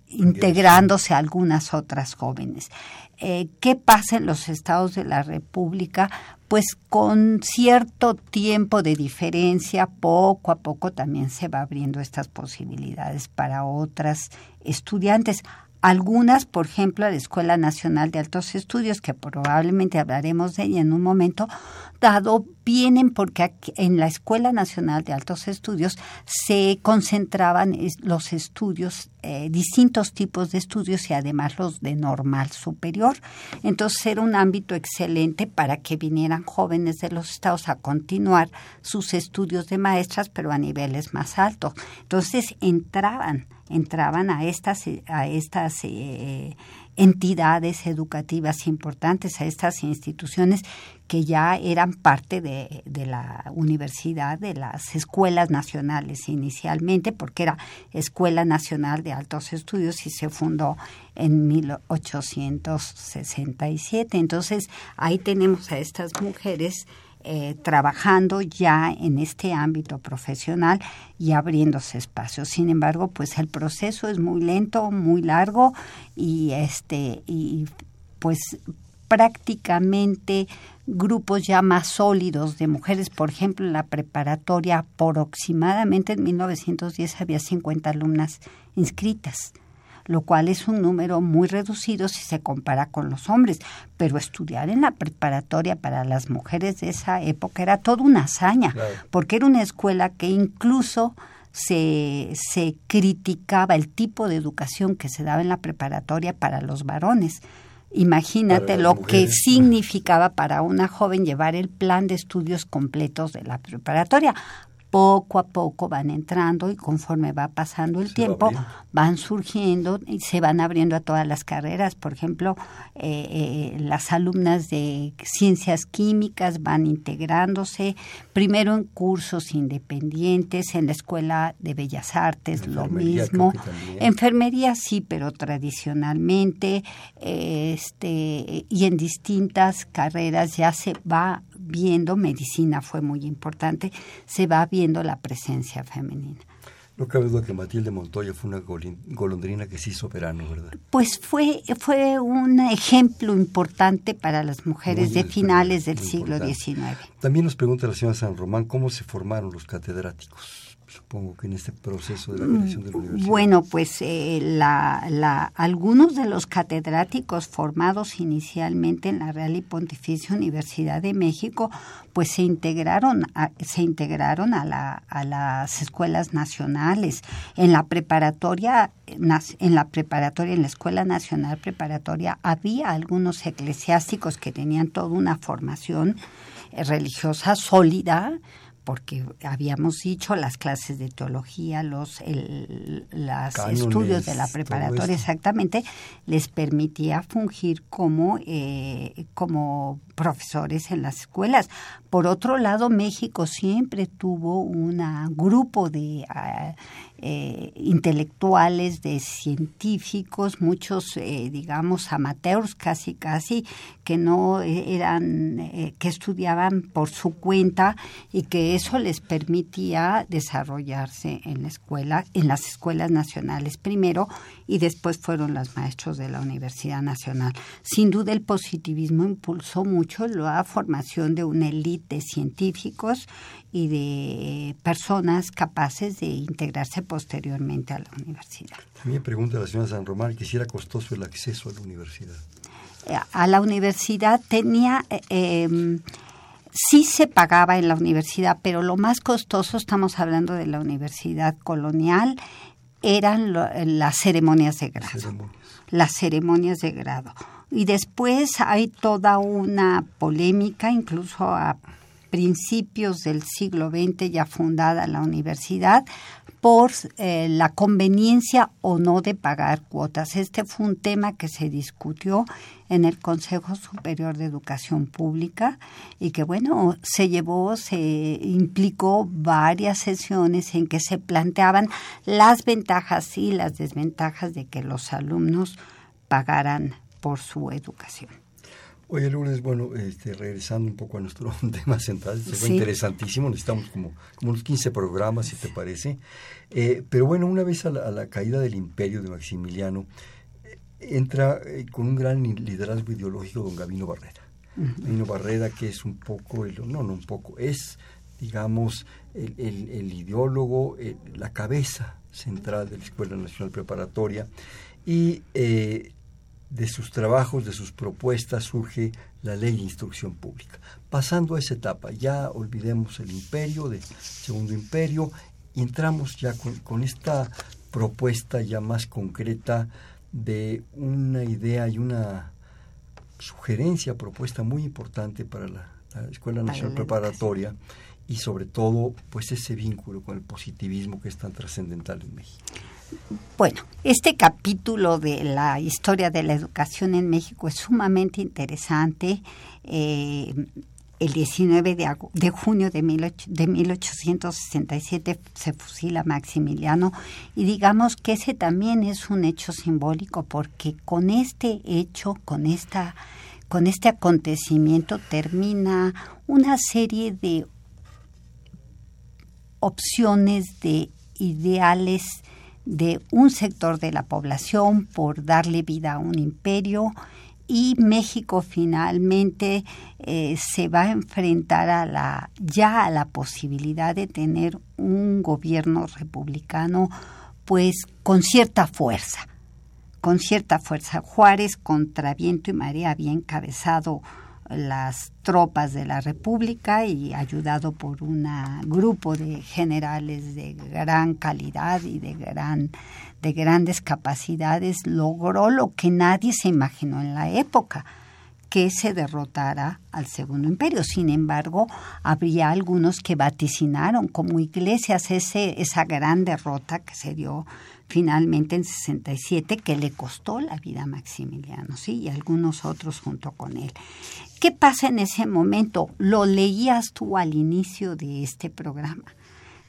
[0.08, 2.70] integrándose algunas otras jóvenes.
[3.18, 6.10] Eh, ¿Qué pasa en los estados de la República?
[6.48, 13.28] Pues con cierto tiempo de diferencia, poco a poco también se va abriendo estas posibilidades
[13.28, 14.30] para otras
[14.64, 15.44] estudiantes.
[15.86, 20.92] Algunas, por ejemplo, la Escuela Nacional de Altos Estudios, que probablemente hablaremos de ella en
[20.92, 21.48] un momento,
[22.02, 29.50] dado vienen porque en la Escuela Nacional de Altos Estudios se concentraban los estudios, eh,
[29.52, 33.18] distintos tipos de estudios y además los de normal superior.
[33.62, 38.50] Entonces era un ámbito excelente para que vinieran jóvenes de los estados a continuar
[38.82, 41.74] sus estudios de maestras, pero a niveles más altos.
[42.02, 46.56] Entonces entraban entraban a estas, a estas eh,
[46.96, 50.62] entidades educativas importantes, a estas instituciones
[51.08, 57.58] que ya eran parte de, de, la universidad, de las escuelas nacionales inicialmente, porque era
[57.92, 60.78] Escuela Nacional de Altos Estudios y se fundó
[61.16, 64.18] en 1867.
[64.18, 66.86] Entonces, ahí tenemos a estas mujeres
[67.28, 70.80] eh, trabajando ya en este ámbito profesional
[71.18, 72.50] y abriéndose espacios.
[72.50, 75.74] Sin embargo, pues el proceso es muy lento, muy largo
[76.16, 77.68] y este y
[78.20, 78.58] pues
[79.08, 80.48] prácticamente
[80.88, 87.40] grupos ya más sólidos de mujeres, por ejemplo, en la preparatoria aproximadamente en 1910 había
[87.40, 88.40] 50 alumnas
[88.76, 89.54] inscritas
[90.06, 93.60] lo cual es un número muy reducido si se compara con los hombres.
[93.98, 98.74] Pero estudiar en la preparatoria para las mujeres de esa época era toda una hazaña,
[99.10, 101.16] porque era una escuela que incluso
[101.52, 106.84] se, se criticaba el tipo de educación que se daba en la preparatoria para los
[106.84, 107.42] varones.
[107.92, 113.58] Imagínate lo que significaba para una joven llevar el plan de estudios completos de la
[113.58, 114.36] preparatoria
[114.96, 118.50] poco a poco van entrando y conforme va pasando el tiempo
[118.94, 121.96] van surgiendo y se van abriendo a todas las carreras.
[121.96, 122.56] Por ejemplo,
[122.96, 127.98] eh, eh, las alumnas de ciencias químicas van integrándose
[128.32, 133.52] primero en cursos independientes, en la Escuela de Bellas Artes lo mismo.
[134.00, 136.86] Enfermería sí, pero tradicionalmente
[137.20, 143.92] este, y en distintas carreras ya se va viendo, medicina fue muy importante,
[144.26, 146.40] se va viendo la presencia femenina.
[146.98, 150.74] No cabe duda que Matilde Montoya fue una golondrina que se hizo verano, ¿verdad?
[150.92, 156.98] Pues fue, fue un ejemplo importante para las mujeres de finales del siglo XIX.
[157.20, 161.54] También nos pregunta la señora San Román cómo se formaron los catedráticos supongo que en
[161.54, 163.28] este proceso de la creación de la universidad.
[163.28, 169.62] Bueno, pues eh, la, la, algunos de los catedráticos formados inicialmente en la Real y
[169.62, 171.72] Pontificia Universidad de México,
[172.14, 177.24] pues se integraron a, se integraron a, la, a las escuelas nacionales.
[177.56, 184.52] En la preparatoria, en la preparatoria, en la Escuela Nacional Preparatoria, había algunos eclesiásticos que
[184.52, 186.18] tenían toda una formación
[186.72, 188.40] religiosa sólida,
[188.86, 195.84] porque habíamos dicho las clases de teología, los estudios de la preparatoria exactamente
[196.26, 201.70] les permitía fungir como eh, como profesores en las escuelas.
[202.10, 205.02] Por otro lado, México siempre tuvo un
[205.36, 206.76] grupo de ah,
[207.28, 213.66] eh, intelectuales, de científicos, muchos, eh, digamos, amateurs casi, casi,
[214.04, 217.96] que no eran, eh, que estudiaban por su cuenta
[218.32, 224.28] y que eso les permitía desarrollarse en la escuela, en las escuelas nacionales primero
[224.68, 227.54] y después fueron los maestros de la Universidad Nacional.
[227.84, 233.28] Sin duda el positivismo impulsó mucho la formación de una élite de científicos
[233.72, 238.78] y de personas capaces de integrarse posteriormente a la universidad.
[239.02, 242.36] También pregunta la señora San Román que si era costoso el acceso a la universidad.
[243.08, 245.06] Eh, a la universidad tenía...
[245.10, 246.00] Eh, em,
[246.76, 251.58] sí se pagaba en la universidad, pero lo más costoso, estamos hablando de la universidad
[251.64, 252.36] colonial,
[253.06, 255.50] eran las ceremonias de grado.
[255.90, 257.34] Las ceremonias de grado.
[257.70, 261.78] Y después hay toda una polémica, incluso a
[262.36, 266.04] principios del siglo XX ya fundada la universidad
[266.60, 270.36] por eh, la conveniencia o no de pagar cuotas.
[270.36, 272.44] Este fue un tema que se discutió
[272.90, 275.80] en el Consejo Superior de Educación Pública
[276.20, 277.96] y que bueno, se llevó, se
[278.42, 281.88] implicó varias sesiones en que se planteaban
[282.26, 285.80] las ventajas y las desventajas de que los alumnos
[286.28, 288.45] pagaran por su educación.
[289.08, 291.54] Oye, Lourdes, bueno, este, regresando un poco a nuestro
[291.84, 296.18] tema central, fue interesantísimo, necesitamos como, como unos 15 programas, si te parece.
[296.72, 300.08] Eh, pero bueno, una vez a la, caída del imperio de Maximiliano,
[300.64, 304.42] eh, entra eh, con un gran liderazgo ideológico don Gabino Barrera.
[304.76, 308.00] Gabino Barrera, que es un poco, el, no, no un poco, es,
[308.40, 310.98] digamos, el, el ideólogo,
[311.36, 314.48] la cabeza central de la Escuela Nacional Preparatoria,
[315.06, 315.44] y
[316.76, 320.80] de sus trabajos, de sus propuestas, surge la ley de instrucción pública.
[321.10, 325.32] Pasando a esa etapa, ya olvidemos el imperio, del segundo imperio,
[325.74, 326.54] y entramos ya
[326.84, 327.50] con, esta
[327.92, 329.88] propuesta ya más concreta
[330.34, 332.52] de una idea y una
[333.40, 335.92] sugerencia, propuesta muy importante para la,
[336.32, 337.76] Escuela Nacional Preparatoria
[338.26, 342.64] y sobre todo pues ese vínculo con el positivismo que es tan trascendental en México.
[343.58, 349.42] Bueno, este capítulo de la historia de la educación en México es sumamente interesante.
[349.84, 350.54] Eh,
[351.20, 357.14] el 19 de, junio de, 1867 se fusila Maximiliano
[357.56, 363.16] y digamos que ese también es un hecho simbólico porque con este hecho, con esta
[363.68, 366.14] con este acontecimiento termina
[366.48, 367.66] una serie de
[369.80, 371.10] opciones de
[371.40, 372.44] ideales
[372.86, 377.12] de un sector de la población por darle vida a un imperio
[377.68, 379.84] y México finalmente
[380.20, 386.06] eh, se va a enfrentar a la ya a la posibilidad de tener un gobierno
[386.06, 387.10] republicano
[387.66, 389.48] pues con cierta fuerza
[390.26, 391.22] con cierta fuerza.
[391.22, 394.24] Juárez contra viento y marea había encabezado
[394.70, 398.48] las tropas de la República y ayudado por un
[398.86, 402.92] grupo de generales de gran calidad y de gran
[403.42, 408.04] de grandes capacidades logró lo que nadie se imaginó en la época
[408.70, 411.04] que se derrotara al Segundo Imperio.
[411.04, 411.88] Sin embargo,
[412.24, 417.66] habría algunos que vaticinaron como iglesias ese, esa gran derrota que se dio
[418.08, 422.24] finalmente en 67 que le costó la vida a Maximiliano, ¿sí?
[422.24, 423.94] Y algunos otros junto con él.
[424.66, 426.10] ¿Qué pasa en ese momento?
[426.18, 429.36] Lo leías tú al inicio de este programa.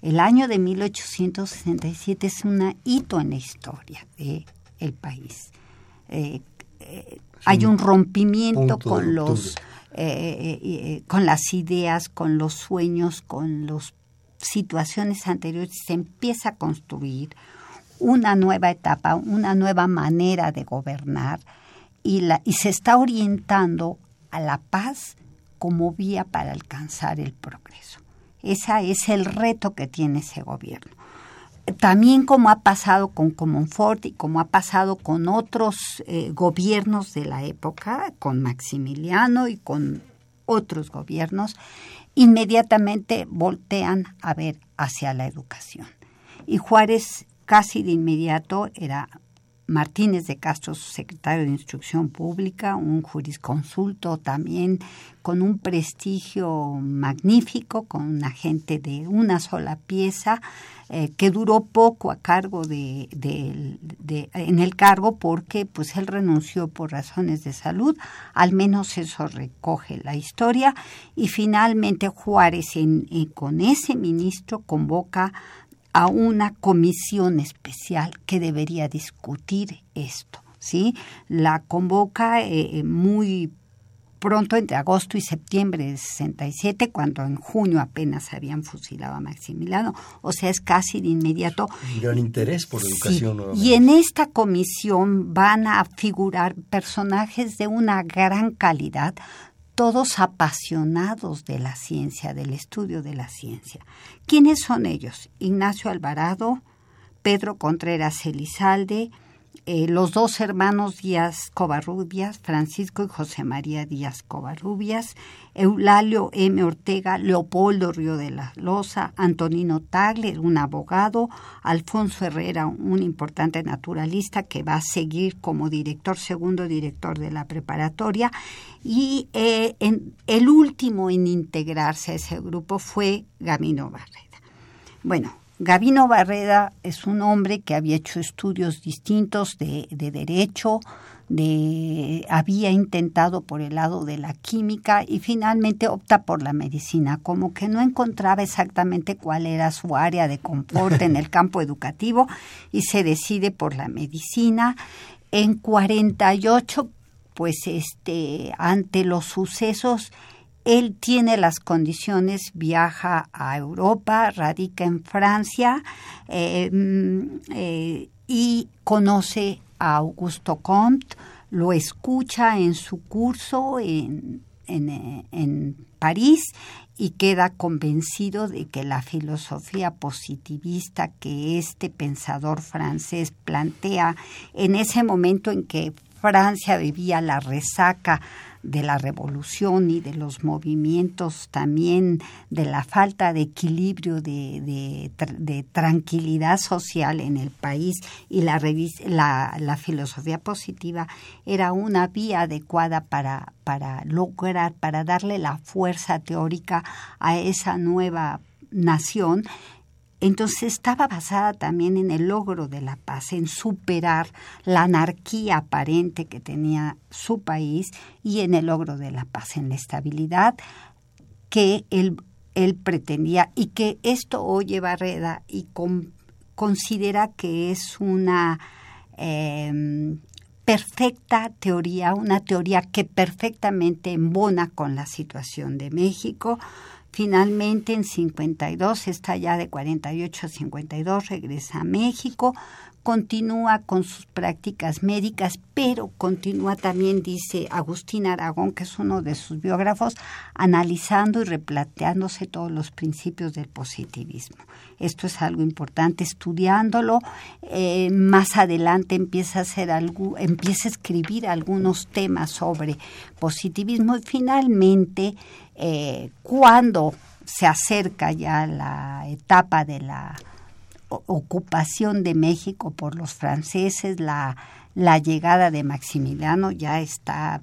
[0.02, 4.44] El año de 1867 es un hito en la historia del
[4.78, 5.50] el país.
[6.10, 6.42] Eh,
[6.80, 9.54] eh, hay un rompimiento con los
[9.94, 13.94] eh, con las ideas, con los sueños, con las
[14.36, 15.72] situaciones anteriores.
[15.86, 17.30] Se empieza a construir
[17.98, 21.40] una nueva etapa, una nueva manera de gobernar
[22.02, 23.96] y, la, y se está orientando
[24.36, 25.16] a la paz
[25.58, 28.00] como vía para alcanzar el progreso.
[28.42, 30.92] Ese es el reto que tiene ese gobierno.
[31.80, 37.24] También como ha pasado con Comonfort y como ha pasado con otros eh, gobiernos de
[37.24, 40.02] la época, con Maximiliano y con
[40.44, 41.56] otros gobiernos,
[42.14, 45.86] inmediatamente voltean a ver hacia la educación.
[46.46, 49.08] Y Juárez casi de inmediato era
[49.66, 54.78] Martínez de Castro, secretario de Instrucción Pública, un jurisconsulto también
[55.22, 60.40] con un prestigio magnífico, con una gente de una sola pieza,
[60.88, 63.08] eh, que duró poco a cargo de,
[64.32, 67.98] en el cargo porque pues él renunció por razones de salud,
[68.34, 70.76] al menos eso recoge la historia,
[71.16, 72.74] y finalmente Juárez
[73.34, 75.32] con ese ministro convoca
[75.96, 80.40] a una comisión especial que debería discutir esto.
[80.58, 80.94] ¿sí?
[81.26, 83.50] La convoca eh, eh, muy
[84.18, 89.94] pronto entre agosto y septiembre de 67, cuando en junio apenas habían fusilado a Maximiliano,
[90.20, 91.66] o sea, es casi de inmediato.
[91.94, 93.42] Un gran interés por la educación.
[93.54, 99.14] Y en esta comisión van a figurar personajes de una gran calidad,
[99.76, 103.84] todos apasionados de la ciencia, del estudio de la ciencia.
[104.26, 105.28] ¿Quiénes son ellos?
[105.38, 106.62] Ignacio Alvarado,
[107.22, 109.10] Pedro Contreras Elizalde,
[109.66, 115.14] eh, los dos hermanos Díaz Covarrubias, Francisco y José María Díaz Covarrubias,
[115.56, 116.62] Eulalio M.
[116.62, 121.28] Ortega, Leopoldo Río de la Loza, Antonino Tagle, un abogado,
[121.62, 127.46] Alfonso Herrera, un importante naturalista que va a seguir como director, segundo director de la
[127.46, 128.30] preparatoria,
[128.84, 129.74] y eh,
[130.26, 134.38] el último en integrarse a ese grupo fue Gamino Barreda.
[135.02, 140.80] Bueno, Gavino Barreda es un hombre que había hecho estudios distintos de, derecho,
[141.28, 147.18] de, había intentado por el lado de la química y finalmente opta por la medicina,
[147.22, 152.28] como que no encontraba exactamente cuál era su área de confort en el campo educativo
[152.72, 154.76] y se decide por la medicina.
[155.32, 156.88] En 48
[157.36, 160.10] pues este, ante los sucesos,
[160.64, 165.84] él tiene las condiciones, viaja a Europa, radica en Francia
[166.28, 171.16] eh, mm, eh, y conoce a Augusto Comte,
[171.50, 176.42] lo escucha en su curso en, en, París
[176.98, 184.14] y queda convencido de que la filosofía positivista que este pensador francés plantea
[184.52, 188.20] en ese momento en que Francia vivía la resaca
[188.66, 195.62] de la revolución y de los movimientos también de la falta de equilibrio de, de,
[195.72, 197.96] tranquilidad social en el país
[198.28, 198.60] y la,
[199.06, 201.06] la, la, filosofía positiva
[201.44, 206.84] era una vía adecuada para, para lograr, para darle la fuerza teórica
[207.20, 208.40] a esa nueva
[208.70, 209.44] nación
[210.20, 214.28] entonces estaba basada también en el logro de la paz, en superar
[214.64, 217.90] la anarquía aparente que tenía su país
[218.22, 220.54] y en el logro de la paz, en la estabilidad
[221.50, 222.16] que él,
[222.54, 225.68] él pretendía y que esto oye Barreda y
[226.54, 228.58] considera que es una
[229.16, 230.18] em,
[230.64, 236.58] perfecta teoría, una teoría que perfectamente embona con la situación de México,
[237.16, 242.54] Finalmente, en 52, está ya de 48 a 52, regresa a México,
[243.06, 249.36] continúa con sus prácticas médicas, pero continúa también, dice Agustín Aragón, que es uno de
[249.36, 250.16] sus biógrafos,
[250.54, 254.56] analizando y replanteándose todos los principios del positivismo.
[254.98, 257.20] Esto es algo importante, estudiándolo.
[257.62, 262.98] Eh, más adelante empieza a hacer algo, empieza a escribir algunos temas sobre
[263.38, 265.36] positivismo y finalmente,
[265.76, 270.36] eh, cuando se acerca ya la etapa de la
[271.08, 274.56] ocupación de México por los franceses, la,
[274.94, 277.62] la llegada de Maximiliano ya está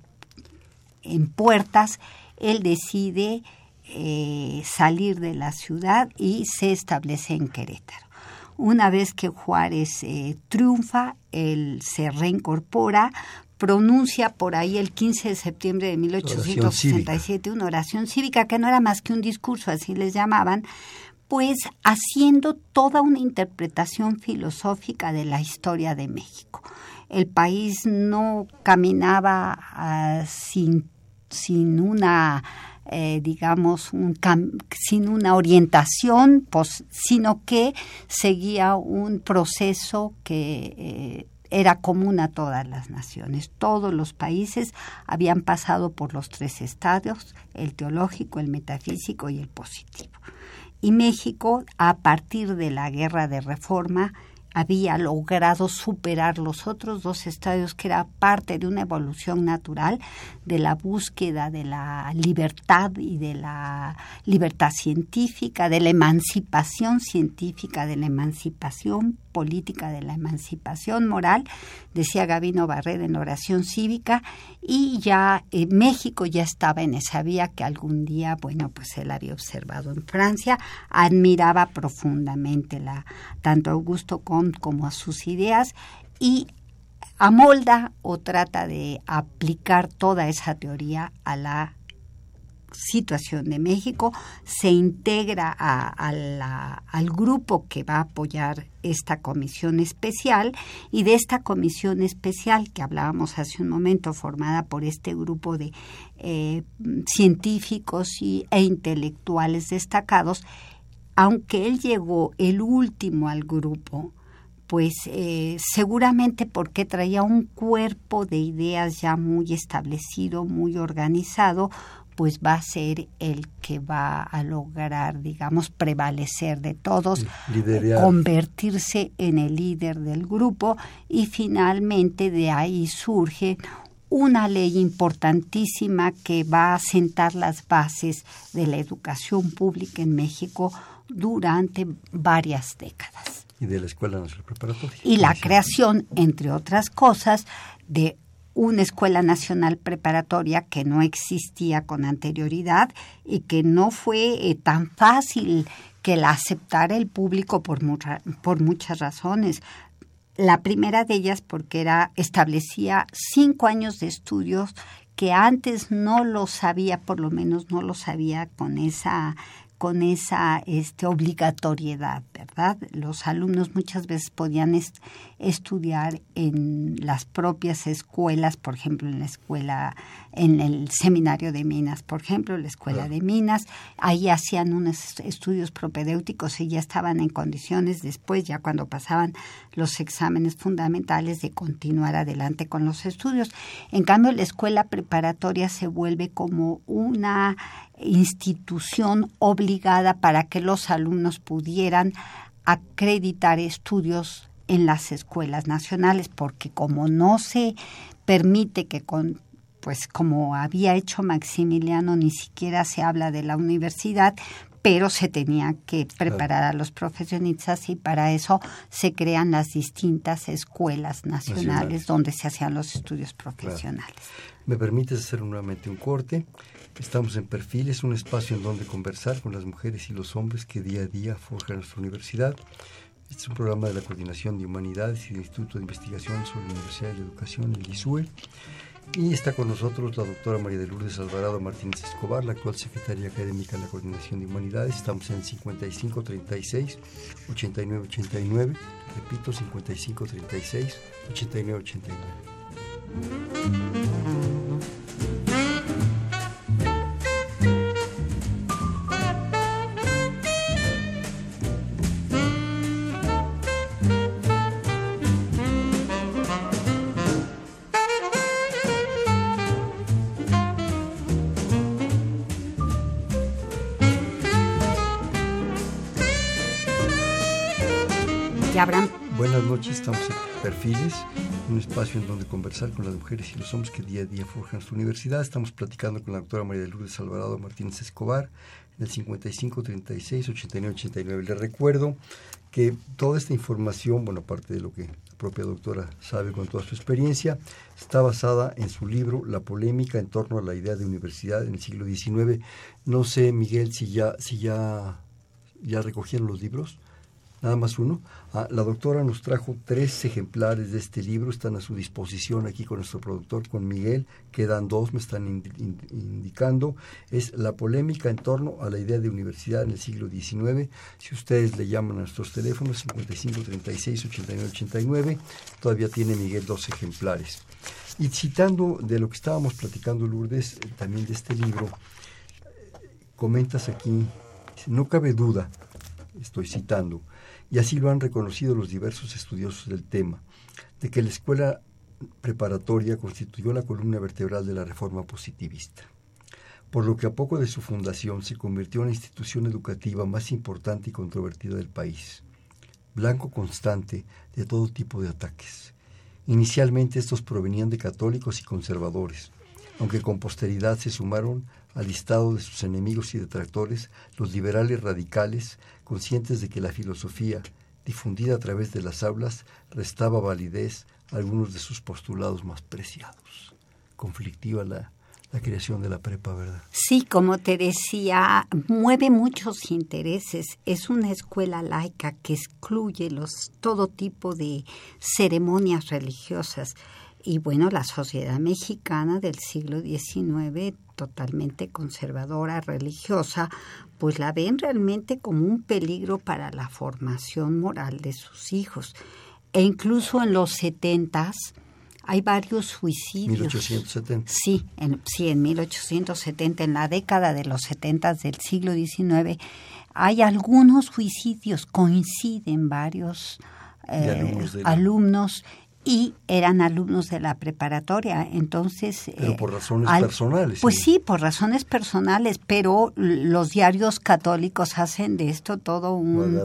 [1.01, 1.99] en puertas,
[2.37, 3.43] él decide
[3.85, 8.07] eh, salir de la ciudad y se establece en Querétaro.
[8.55, 13.11] Una vez que Juárez eh, triunfa, él se reincorpora,
[13.57, 18.79] pronuncia por ahí el 15 de septiembre de 1867 una oración cívica que no era
[18.79, 20.65] más que un discurso, así les llamaban,
[21.33, 26.61] pues haciendo toda una interpretación filosófica de la historia de México.
[27.09, 30.91] El país no caminaba ah, sin,
[31.31, 32.43] sin una
[32.85, 33.89] eh, digamos,
[34.69, 37.73] sin una orientación, pues, sino que
[38.07, 43.49] seguía un proceso que eh, era común a todas las naciones.
[43.57, 44.71] Todos los países
[45.07, 50.13] habían pasado por los tres estadios, el teológico, el metafísico y el positivo
[50.83, 54.11] y México, a partir de la guerra de reforma,
[54.53, 59.99] había logrado superar los otros dos estadios que era parte de una evolución natural
[60.45, 67.85] de la búsqueda de la libertad y de la libertad científica, de la emancipación científica,
[67.85, 71.43] de la emancipación política, de la emancipación moral,
[71.93, 74.23] decía Gabino Barrera en oración cívica,
[74.61, 79.11] y ya eh, México ya estaba en esa vía que algún día, bueno, pues él
[79.11, 80.57] había observado en Francia,
[80.89, 83.05] admiraba profundamente la,
[83.41, 85.75] tanto Augusto Comte como a sus ideas
[86.19, 86.47] y
[87.17, 91.75] amolda o trata de aplicar toda esa teoría a la
[92.73, 94.13] situación de México,
[94.43, 100.53] se integra al grupo que va a apoyar esta comisión especial
[100.91, 105.71] y de esta comisión especial que hablábamos hace un momento, formada por este grupo de
[106.17, 106.63] eh,
[107.07, 110.43] científicos y, e intelectuales destacados,
[111.15, 114.13] aunque él llegó el último al grupo,
[114.67, 121.69] pues eh, seguramente porque traía un cuerpo de ideas ya muy establecido, muy organizado,
[122.15, 127.25] pues va a ser el que va a lograr, digamos, prevalecer de todos,
[128.01, 130.77] convertirse en el líder del grupo
[131.09, 133.57] y finalmente de ahí surge
[134.09, 140.71] una ley importantísima que va a sentar las bases de la educación pública en México
[141.07, 143.47] durante varias décadas.
[143.59, 144.97] Y de la Escuela Nacional Preparatoria.
[145.03, 147.47] Y la creación, entre otras cosas,
[147.87, 148.17] de
[148.53, 152.89] una escuela nacional preparatoria que no existía con anterioridad
[153.25, 155.67] y que no fue eh, tan fácil
[156.01, 157.79] que la aceptara el público por,
[158.41, 159.61] por muchas razones.
[160.35, 164.75] La primera de ellas porque era establecía cinco años de estudios
[165.15, 169.35] que antes no lo sabía, por lo menos no lo sabía con esa
[169.83, 172.77] con esa este, obligatoriedad, ¿verdad?
[172.91, 174.75] Los alumnos muchas veces podían
[175.43, 179.95] estudiar en las propias escuelas, por ejemplo, en la escuela,
[180.31, 183.63] en el seminario de Minas, por ejemplo, la escuela de Minas,
[183.97, 189.33] ahí hacían unos estudios propedéuticos y ya estaban en condiciones después, ya cuando pasaban
[189.73, 193.51] los exámenes fundamentales, de continuar adelante con los estudios.
[193.91, 197.57] En cambio, la escuela preparatoria se vuelve como una
[197.97, 202.13] institución obligada para que los alumnos pudieran
[202.65, 207.75] acreditar estudios en las escuelas nacionales, porque como no se
[208.25, 209.39] permite que con
[209.79, 214.33] pues como había hecho Maximiliano, ni siquiera se habla de la universidad,
[214.81, 220.47] pero se tenía que preparar a los profesionistas y para eso se crean las distintas
[220.47, 224.15] escuelas nacionales, donde se hacían los estudios profesionales.
[224.65, 226.45] ¿Me permites hacer nuevamente un corte?
[226.99, 230.81] Estamos en Perfiles, un espacio en donde conversar con las mujeres y los hombres que
[230.81, 232.55] día a día forjan nuestra universidad.
[233.33, 236.67] Este es un programa de la Coordinación de Humanidades y del Instituto de Investigación sobre
[236.67, 238.27] la Universidad de la Educación, el ISUE.
[239.17, 243.29] Y está con nosotros la doctora María de Lourdes Alvarado Martínez Escobar, la actual secretaria
[243.29, 244.97] académica de la Coordinación de Humanidades.
[244.97, 246.99] Estamos en 5536
[247.49, 248.73] 8989.
[249.15, 250.99] Repito, 5536
[279.73, 279.73] 8989.
[279.73, 281.13] Buenas noches, estamos en Perfiles,
[281.67, 284.45] un espacio en donde conversar con las mujeres y los hombres que día a día
[284.45, 285.41] forjan nuestra universidad.
[285.41, 288.51] Estamos platicando con la doctora María de Lourdes Alvarado Martínez Escobar
[288.99, 291.43] en el 55 36 89 89.
[291.43, 292.15] Les recuerdo
[292.69, 296.83] que toda esta información, bueno, aparte de lo que la propia doctora sabe con toda
[296.83, 297.57] su experiencia,
[297.99, 301.73] está basada en su libro La polémica en torno a la idea de universidad en
[301.73, 302.63] el siglo XIX.
[303.05, 305.19] No sé, Miguel, si ya, si ya,
[305.81, 306.99] ya recogieron los libros
[307.63, 308.21] nada más uno.
[308.53, 312.83] Ah, la doctora nos trajo tres ejemplares de este libro, están a su disposición aquí
[312.83, 315.63] con nuestro productor, con Miguel, quedan dos, me están
[316.11, 316.95] indicando.
[317.31, 320.89] Es la polémica en torno a la idea de universidad en el siglo XIX.
[321.17, 325.37] Si ustedes le llaman a nuestros teléfonos 55 36 89 89,
[325.79, 327.63] todavía tiene Miguel dos ejemplares.
[328.19, 331.89] Y citando de lo que estábamos platicando, Lourdes, eh, también de este libro,
[333.37, 334.25] comentas aquí,
[334.85, 335.69] no cabe duda,
[336.39, 337.21] estoy citando,
[337.73, 340.43] y así lo han reconocido los diversos estudiosos del tema,
[341.01, 341.81] de que la escuela
[342.39, 346.03] preparatoria constituyó la columna vertebral de la reforma positivista,
[346.91, 350.51] por lo que a poco de su fundación se convirtió en la institución educativa más
[350.51, 352.43] importante y controvertida del país,
[353.15, 354.23] blanco constante
[354.55, 355.95] de todo tipo de ataques.
[356.45, 359.51] Inicialmente estos provenían de católicos y conservadores,
[359.99, 361.65] aunque con posteridad se sumaron
[361.95, 367.61] al listado de sus enemigos y detractores los liberales radicales, conscientes de que la filosofía,
[368.05, 373.75] difundida a través de las aulas, restaba validez a algunos de sus postulados más preciados.
[374.15, 375.11] Conflictiva la,
[375.53, 376.81] la creación de la prepa, ¿verdad?
[376.89, 380.79] Sí, como te decía, mueve muchos intereses.
[380.85, 384.83] Es una escuela laica que excluye los todo tipo de
[385.19, 386.95] ceremonias religiosas.
[387.43, 393.69] Y bueno, la sociedad mexicana del siglo XIX, totalmente conservadora, religiosa,
[394.17, 399.13] pues la ven realmente como un peligro para la formación moral de sus hijos.
[399.73, 401.73] E incluso en los setentas
[402.23, 403.59] hay varios suicidios.
[403.59, 404.49] 1870.
[404.51, 409.57] Sí, en, sí, en 1870, en la década de los setentas del siglo XIX,
[410.13, 413.59] hay algunos suicidios, coinciden varios
[414.07, 415.63] eh, alumnos
[416.05, 419.31] y eran alumnos de la preparatoria, entonces...
[419.37, 420.79] Pero por razones personales.
[420.81, 421.19] Pues sí.
[421.19, 426.61] por razones personales, pero los diarios católicos hacen de esto todo un...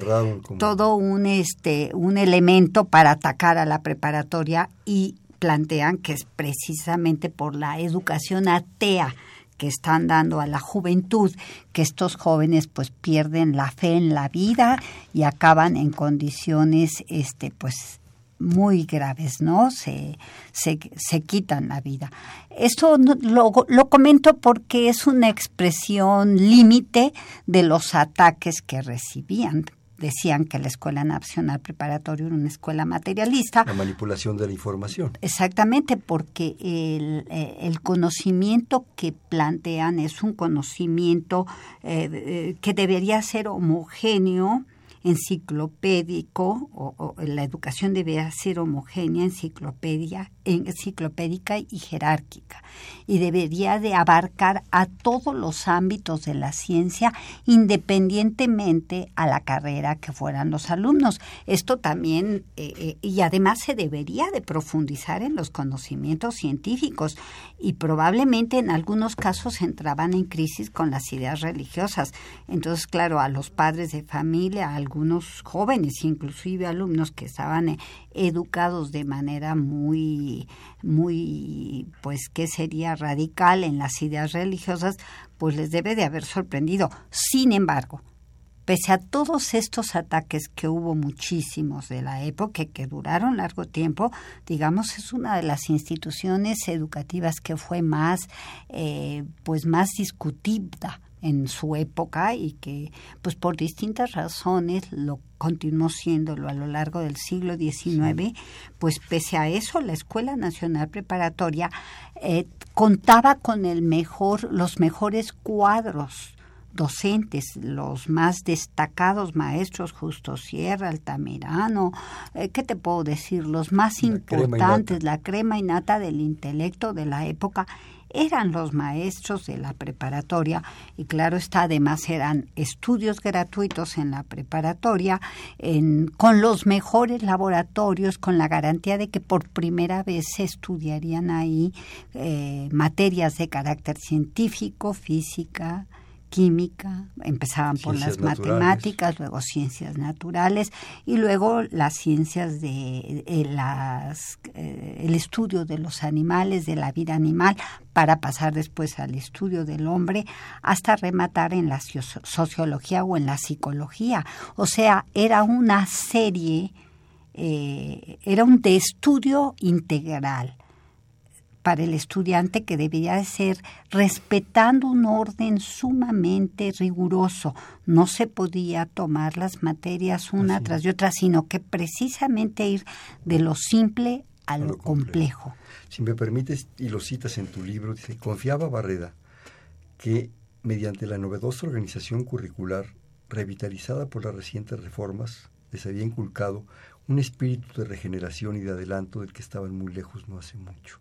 [0.59, 7.31] Todo un, este, un elemento para atacar a la preparatoria y plantean que es precisamente
[7.31, 9.15] por la educación atea
[9.59, 11.35] que están dando a la juventud,
[11.73, 14.81] que estos jóvenes pues pierden la fe en la vida
[15.13, 17.98] y acaban en condiciones este pues
[18.39, 19.71] muy graves, ¿no?
[19.71, 20.19] Se,
[20.53, 22.11] se, se quitan la vida.
[22.51, 27.13] Esto lo, lo, comento porque es una expresión límite
[27.47, 29.65] de los ataques que recibían
[29.99, 33.65] decían que la Escuela Nacional Preparatoria era una escuela materialista.
[33.67, 35.13] La manipulación de la información.
[35.21, 41.47] Exactamente, porque el, eh, conocimiento que plantean es un conocimiento
[41.83, 44.65] eh, que debería ser homogéneo,
[45.05, 52.63] enciclopédico, o, la educación debería ser homogénea, enciclopedia, enciclopédica y jerárquica,
[53.07, 57.13] y debería de abarcar a todos los ámbitos de la ciencia,
[57.47, 61.21] independientemente a la carrera que fueran los alumnos.
[61.47, 67.17] Esto también, eh, eh, y además se debería de profundizar en los conocimientos científicos,
[67.59, 72.13] y probablemente en algunos casos entraban en crisis con las ideas religiosas.
[72.47, 77.79] Entonces, claro, a los padres de familia, a algunos jóvenes, inclusive alumnos que estaban eh,
[78.13, 80.49] educados de manera muy,
[80.83, 84.97] muy, pues, ¿qué sería radical en las ideas religiosas?
[85.37, 86.91] Pues les debe de haber sorprendido.
[87.11, 88.03] Sin embargo,
[88.65, 94.13] pese a todos estos ataques que hubo muchísimos de la época que duraron largo tiempo,
[94.47, 98.29] digamos es una de las instituciones educativas que fue más
[98.69, 102.93] eh, pues más discutida en su época y que
[103.23, 108.37] pues por distintas razones lo continuó siéndolo a lo largo del siglo XIX,
[108.79, 111.71] pues pese a eso la Escuela Nacional Preparatoria
[112.21, 116.35] eh, contaba con el mejor, los mejores cuadros
[116.73, 121.93] docentes, los más destacados maestros, Justo Sierra, Altamirano,
[122.35, 123.47] eh, ¿qué te puedo decir?
[123.47, 127.67] Los más importantes, la crema innata del intelecto de la época,
[128.11, 130.63] eran los maestros de la preparatoria
[130.97, 135.21] y claro está, además eran estudios gratuitos en la preparatoria,
[135.59, 141.31] en, con los mejores laboratorios, con la garantía de que por primera vez se estudiarían
[141.31, 141.73] ahí
[142.15, 145.87] eh, materias de carácter científico, física,
[146.29, 150.73] química, empezaban por las matemáticas, luego ciencias naturales
[151.07, 156.93] y luego las ciencias de eh, las, eh, el estudio de los animales, de la
[156.93, 157.57] vida animal,
[157.93, 160.27] para pasar después al estudio del hombre,
[160.63, 164.27] hasta rematar en la sociología o en la psicología.
[164.57, 166.73] O sea, era una serie,
[167.35, 170.58] eh, era un de estudio integral
[171.63, 177.55] para el estudiante que debía de ser respetando un orden sumamente riguroso.
[177.87, 182.85] No se podía tomar las materias una tras de otra, sino que precisamente ir
[183.25, 185.55] de lo simple a, lo, complejo.
[185.89, 189.15] Si me permites, y lo citas en tu libro, dice, confiaba Barreda
[189.99, 190.31] que
[190.63, 192.87] mediante la novedosa organización curricular
[193.29, 196.65] revitalizada por las recientes reformas, les había inculcado
[197.09, 201.01] un espíritu de regeneración y de adelanto del que estaban muy lejos no hace mucho.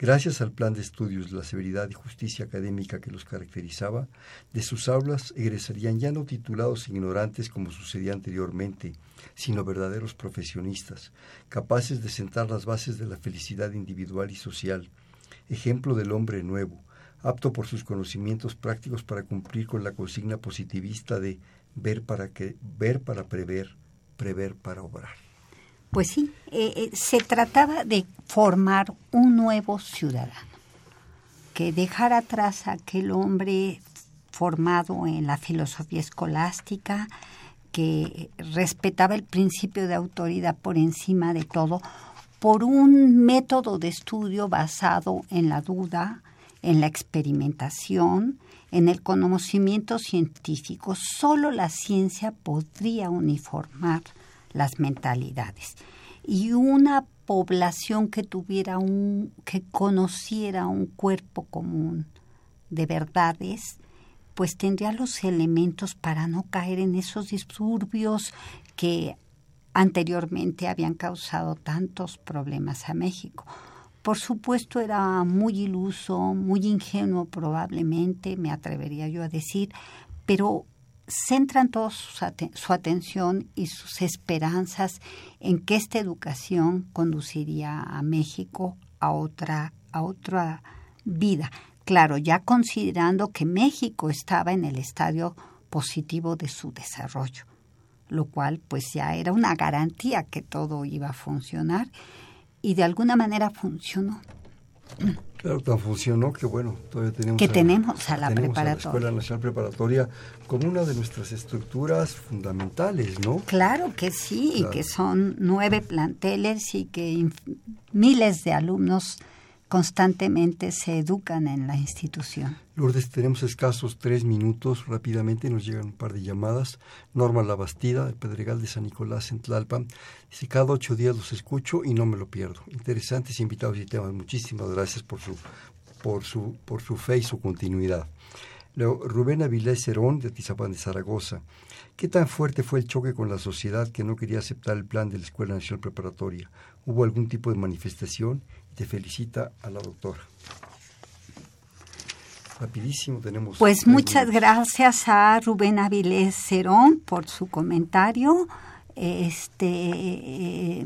[0.00, 4.06] Gracias al plan de estudios, la severidad y justicia académica que los caracterizaba,
[4.52, 8.92] de sus aulas egresarían ya no titulados ignorantes como sucedía anteriormente,
[9.34, 11.10] sino verdaderos profesionistas,
[11.48, 14.88] capaces de sentar las bases de la felicidad individual y social,
[15.48, 16.80] ejemplo del hombre nuevo,
[17.22, 21.40] apto por sus conocimientos prácticos para cumplir con la consigna positivista de
[21.74, 23.74] ver para, que, ver para prever,
[24.16, 25.27] prever para obrar.
[25.90, 30.32] Pues sí, eh, eh, se trataba de formar un nuevo ciudadano,
[31.54, 33.80] que dejara atrás aquel hombre
[34.30, 37.08] formado en la filosofía escolástica,
[37.72, 41.80] que respetaba el principio de autoridad por encima de todo,
[42.38, 46.22] por un método de estudio basado en la duda,
[46.62, 48.38] en la experimentación,
[48.70, 50.94] en el conocimiento científico.
[50.94, 54.02] Solo la ciencia podría uniformar
[54.52, 55.76] las mentalidades.
[56.24, 62.06] Y una población que tuviera un, que conociera un cuerpo común
[62.70, 63.78] de verdades,
[64.34, 68.32] pues tendría los elementos para no caer en esos disturbios
[68.76, 69.16] que
[69.74, 73.46] anteriormente habían causado tantos problemas a México.
[74.02, 79.70] Por supuesto era muy iluso, muy ingenuo probablemente, me atrevería yo a decir,
[80.24, 80.64] pero
[81.08, 85.00] centran toda su, atención y sus esperanzas
[85.40, 90.62] en que esta educación conduciría a México a otra, a otra
[91.04, 91.50] vida.
[91.84, 95.34] Claro, ya considerando que México estaba en el estadio
[95.70, 97.44] positivo de su desarrollo,
[98.08, 101.88] lo cual pues ya era una garantía que todo iba a funcionar
[102.60, 104.20] y de alguna manera funcionó.
[105.38, 108.64] Claro, tan funcionó que bueno, todavía tenemos, que a, tenemos a la preparatoria.
[108.64, 110.08] la Escuela Nacional Preparatoria
[110.48, 113.36] como una de nuestras estructuras fundamentales, ¿no?
[113.46, 117.28] Claro que sí, y que son nueve planteles y que
[117.92, 119.18] miles de alumnos
[119.68, 122.56] constantemente se educan en la institución.
[122.74, 124.86] Lourdes, tenemos escasos tres minutos.
[124.86, 126.78] Rápidamente nos llegan un par de llamadas.
[127.14, 129.86] Norma Labastida, del Pedregal de San Nicolás en Tlalpan.
[130.30, 132.62] Dice, cada ocho días los escucho y no me lo pierdo.
[132.68, 134.12] Interesantes invitados y temas.
[134.12, 135.36] Muchísimas gracias por su,
[136.02, 138.08] por su, por su fe y su continuidad.
[138.76, 141.42] Rubén Avilés Cerón, de Tizapán de Zaragoza.
[141.96, 145.08] ¿Qué tan fuerte fue el choque con la sociedad que no quería aceptar el plan
[145.08, 146.48] de la Escuela Nacional Preparatoria?
[146.86, 148.44] ¿Hubo algún tipo de manifestación?
[148.78, 150.20] Te felicita a la doctora.
[152.60, 153.58] Rapidísimo tenemos.
[153.58, 158.46] Pues muchas gracias a Rubén Avilés Cerón por su comentario.
[158.94, 160.84] Este,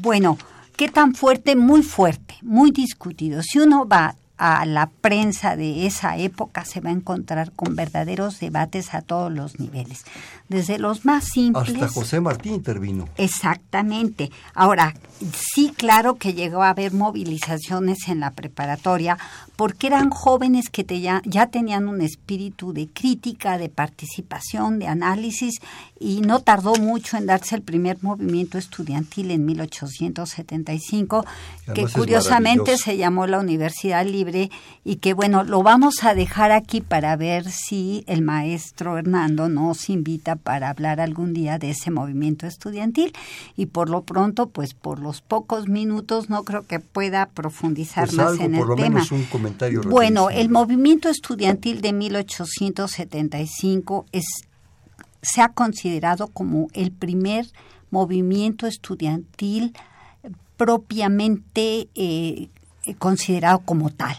[0.00, 0.38] bueno,
[0.78, 1.56] ¿qué tan fuerte?
[1.56, 3.42] Muy fuerte, muy discutido.
[3.42, 8.38] Si uno va a la prensa de esa época se va a encontrar con verdaderos
[8.38, 10.04] debates a todos los niveles,
[10.48, 11.74] desde los más simples.
[11.74, 13.08] Hasta José Martín intervino.
[13.16, 14.30] Exactamente.
[14.54, 14.94] Ahora,
[15.32, 19.16] sí, claro que llegó a haber movilizaciones en la preparatoria
[19.56, 25.60] porque eran jóvenes que ya, ya tenían un espíritu de crítica, de participación, de análisis
[25.98, 31.24] y no tardó mucho en darse el primer movimiento estudiantil en 1875,
[31.74, 34.50] que curiosamente se llamó la Universidad Libre
[34.84, 39.88] y que bueno, lo vamos a dejar aquí para ver si el maestro Hernando nos
[39.88, 43.12] invita para hablar algún día de ese movimiento estudiantil.
[43.56, 48.16] Y por lo pronto, pues por los pocos minutos no creo que pueda profundizar Pues
[48.16, 48.88] más algo, en el por lo tema.
[48.90, 54.24] menos un comentario Bueno, el movimiento estudiantil de 1875 es,
[55.22, 57.46] se ha considerado como el primer
[57.90, 59.74] movimiento estudiantil
[60.56, 62.48] propiamente eh,
[62.98, 64.16] considerado como tal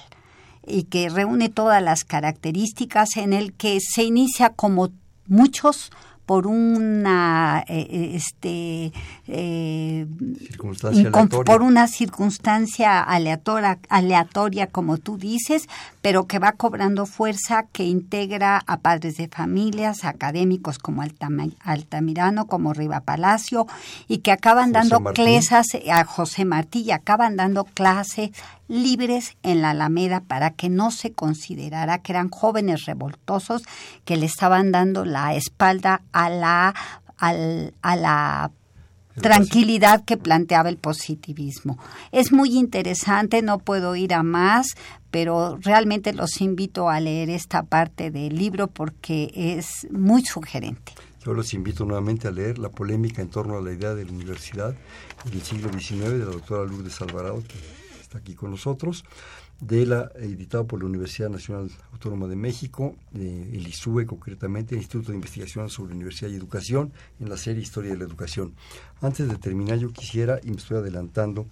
[0.65, 4.89] y que reúne todas las características en el que se inicia como
[5.25, 5.91] muchos
[6.27, 8.91] por una eh, este
[9.27, 10.05] eh,
[10.39, 15.69] Circunstancia por una circunstancia aleatoria, aleatoria, como tú dices,
[16.01, 22.73] pero que va cobrando fuerza, que integra a padres de familias, académicos como Altamirano, como
[22.73, 23.65] Riva Palacio,
[24.09, 28.31] y que acaban José dando clases a José Martí y acaban dando clases
[28.67, 33.63] libres en la Alameda para que no se considerara que eran jóvenes revoltosos
[34.05, 36.75] que le estaban dando la espalda a la
[37.17, 38.51] al- a la
[39.21, 41.79] tranquilidad que planteaba el positivismo.
[42.11, 44.67] Es muy interesante, no puedo ir a más,
[45.09, 50.93] pero realmente los invito a leer esta parte del libro porque es muy sugerente.
[51.25, 54.11] Yo los invito nuevamente a leer La polémica en torno a la idea de la
[54.11, 54.75] universidad
[55.25, 57.55] en el siglo XIX de la doctora Lourdes Alvarado, que
[58.07, 59.03] está aquí con nosotros,
[59.59, 65.11] de la, editado por la Universidad Nacional Autónoma de México, el ISUE concretamente, el Instituto
[65.11, 68.53] de Investigación sobre Universidad y Educación, en la serie Historia de la Educación.
[69.01, 71.47] Antes de terminar, yo quisiera, y me estoy adelantando,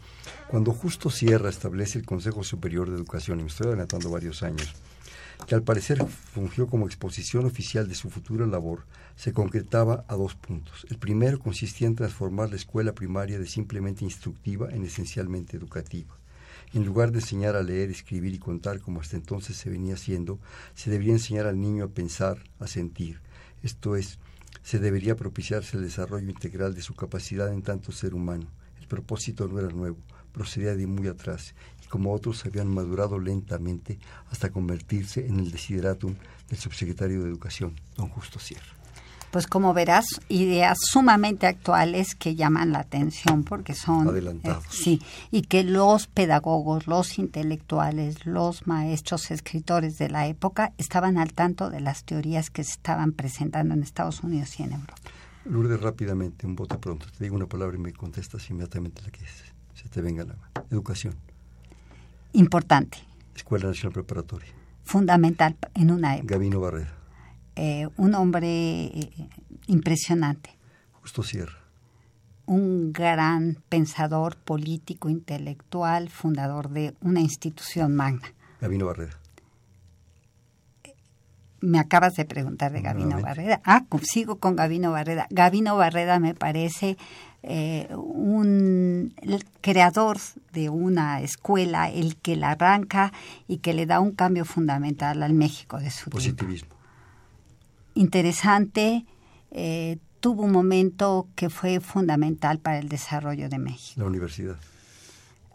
[0.47, 4.73] cuando Justo Sierra establece el Consejo Superior de Educación, y me estoy adelantando varios años,
[5.47, 8.85] que al parecer fungió como exposición oficial de su futura labor,
[9.17, 10.85] se concretaba a dos puntos.
[10.89, 16.14] El primero consistía en transformar la escuela primaria de simplemente instructiva en esencialmente educativa.
[16.76, 20.39] En lugar de enseñar a leer, escribir y contar como hasta entonces se venía haciendo,
[20.73, 23.21] se debería enseñar al niño a pensar, a sentir.
[23.63, 24.19] Esto es,
[24.61, 28.47] se debería propiciarse el desarrollo integral de su capacidad en tanto ser humano.
[28.78, 29.95] El propósito no era nuevo,
[30.34, 33.97] procedía de muy atrás y como otros habían madurado lentamente
[34.30, 36.15] hasta convertirse en el desideratum
[36.49, 38.74] del subsecretario de Educación, don Justo Sierra.
[39.36, 44.63] Pues como verás, ideas sumamente actuales que llaman la atención porque son Adelantados.
[44.63, 51.17] eh, sí, y que los pedagogos, los intelectuales, los maestros, escritores de la época estaban
[51.17, 54.95] al tanto de las teorías que se estaban presentando en Estados Unidos y en Europa.
[55.43, 57.05] Lourdes, rápidamente, un bote pronto.
[57.17, 60.36] Te digo una palabra y me contestas inmediatamente la que se- se te venga la
[60.36, 60.51] mano.
[60.71, 61.13] Educación,
[62.31, 62.99] Importante,
[63.36, 64.47] Escuela Nacional Preparatoria,
[64.86, 66.36] fundamental en una época.
[66.36, 66.93] Gabino Barrera,
[67.55, 69.29] Eh, un hombre eh,
[69.67, 70.57] impresionante,
[71.01, 71.57] Justo Sierra,
[72.45, 78.33] un gran pensador político, intelectual, fundador de una institución magna.
[78.59, 79.17] Gabino Barrera,
[81.61, 83.21] Me acabas de preguntar de Gabino.
[83.21, 83.61] Barrera.
[83.63, 85.27] Ah, sigo con Gabino Barrera.
[85.29, 86.97] Gabino Barrera me parece
[87.41, 90.17] eh, un el creador
[90.51, 93.13] de una escuela, el que la arranca
[93.47, 96.74] y que le da un cambio fundamental al México de su tiempo.
[97.95, 99.05] Interesante,
[99.51, 104.01] eh, tuvo un momento que fue fundamental para el desarrollo de México.
[104.01, 104.57] la universidad.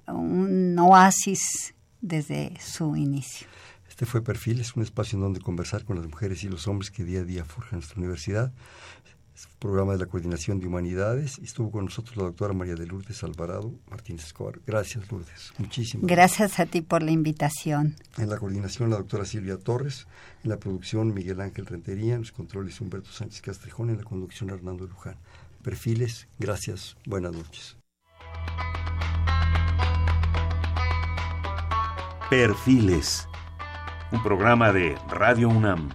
[0.09, 3.47] Un oasis desde su inicio.
[3.89, 6.91] Este fue Perfil, es un espacio en donde conversar con las mujeres y los hombres
[6.91, 8.53] que día a día forjan nuestra universidad.
[9.59, 11.39] Programa de la Coordinación de Humanidades.
[11.39, 14.61] Estuvo con nosotros la doctora María de Lourdes Alvarado Martínez Escobar.
[14.67, 15.53] Gracias, Lourdes.
[15.59, 16.61] Muchísimas gracias.
[16.61, 17.97] a ti por la invitación.
[18.19, 20.07] En la coordinación, la doctora Silvia Torres.
[20.45, 22.15] En la producción, Miguel Ángel Rentería.
[22.15, 23.91] En los controles, Humberto Sánchez Castrejón.
[23.91, 25.17] En la conducción, Hernando Luján.
[25.63, 26.97] Perfiles, gracias.
[27.07, 27.77] Buenas noches.
[32.31, 33.27] Perfiles.
[34.13, 35.91] Un programa de Radio UNAM.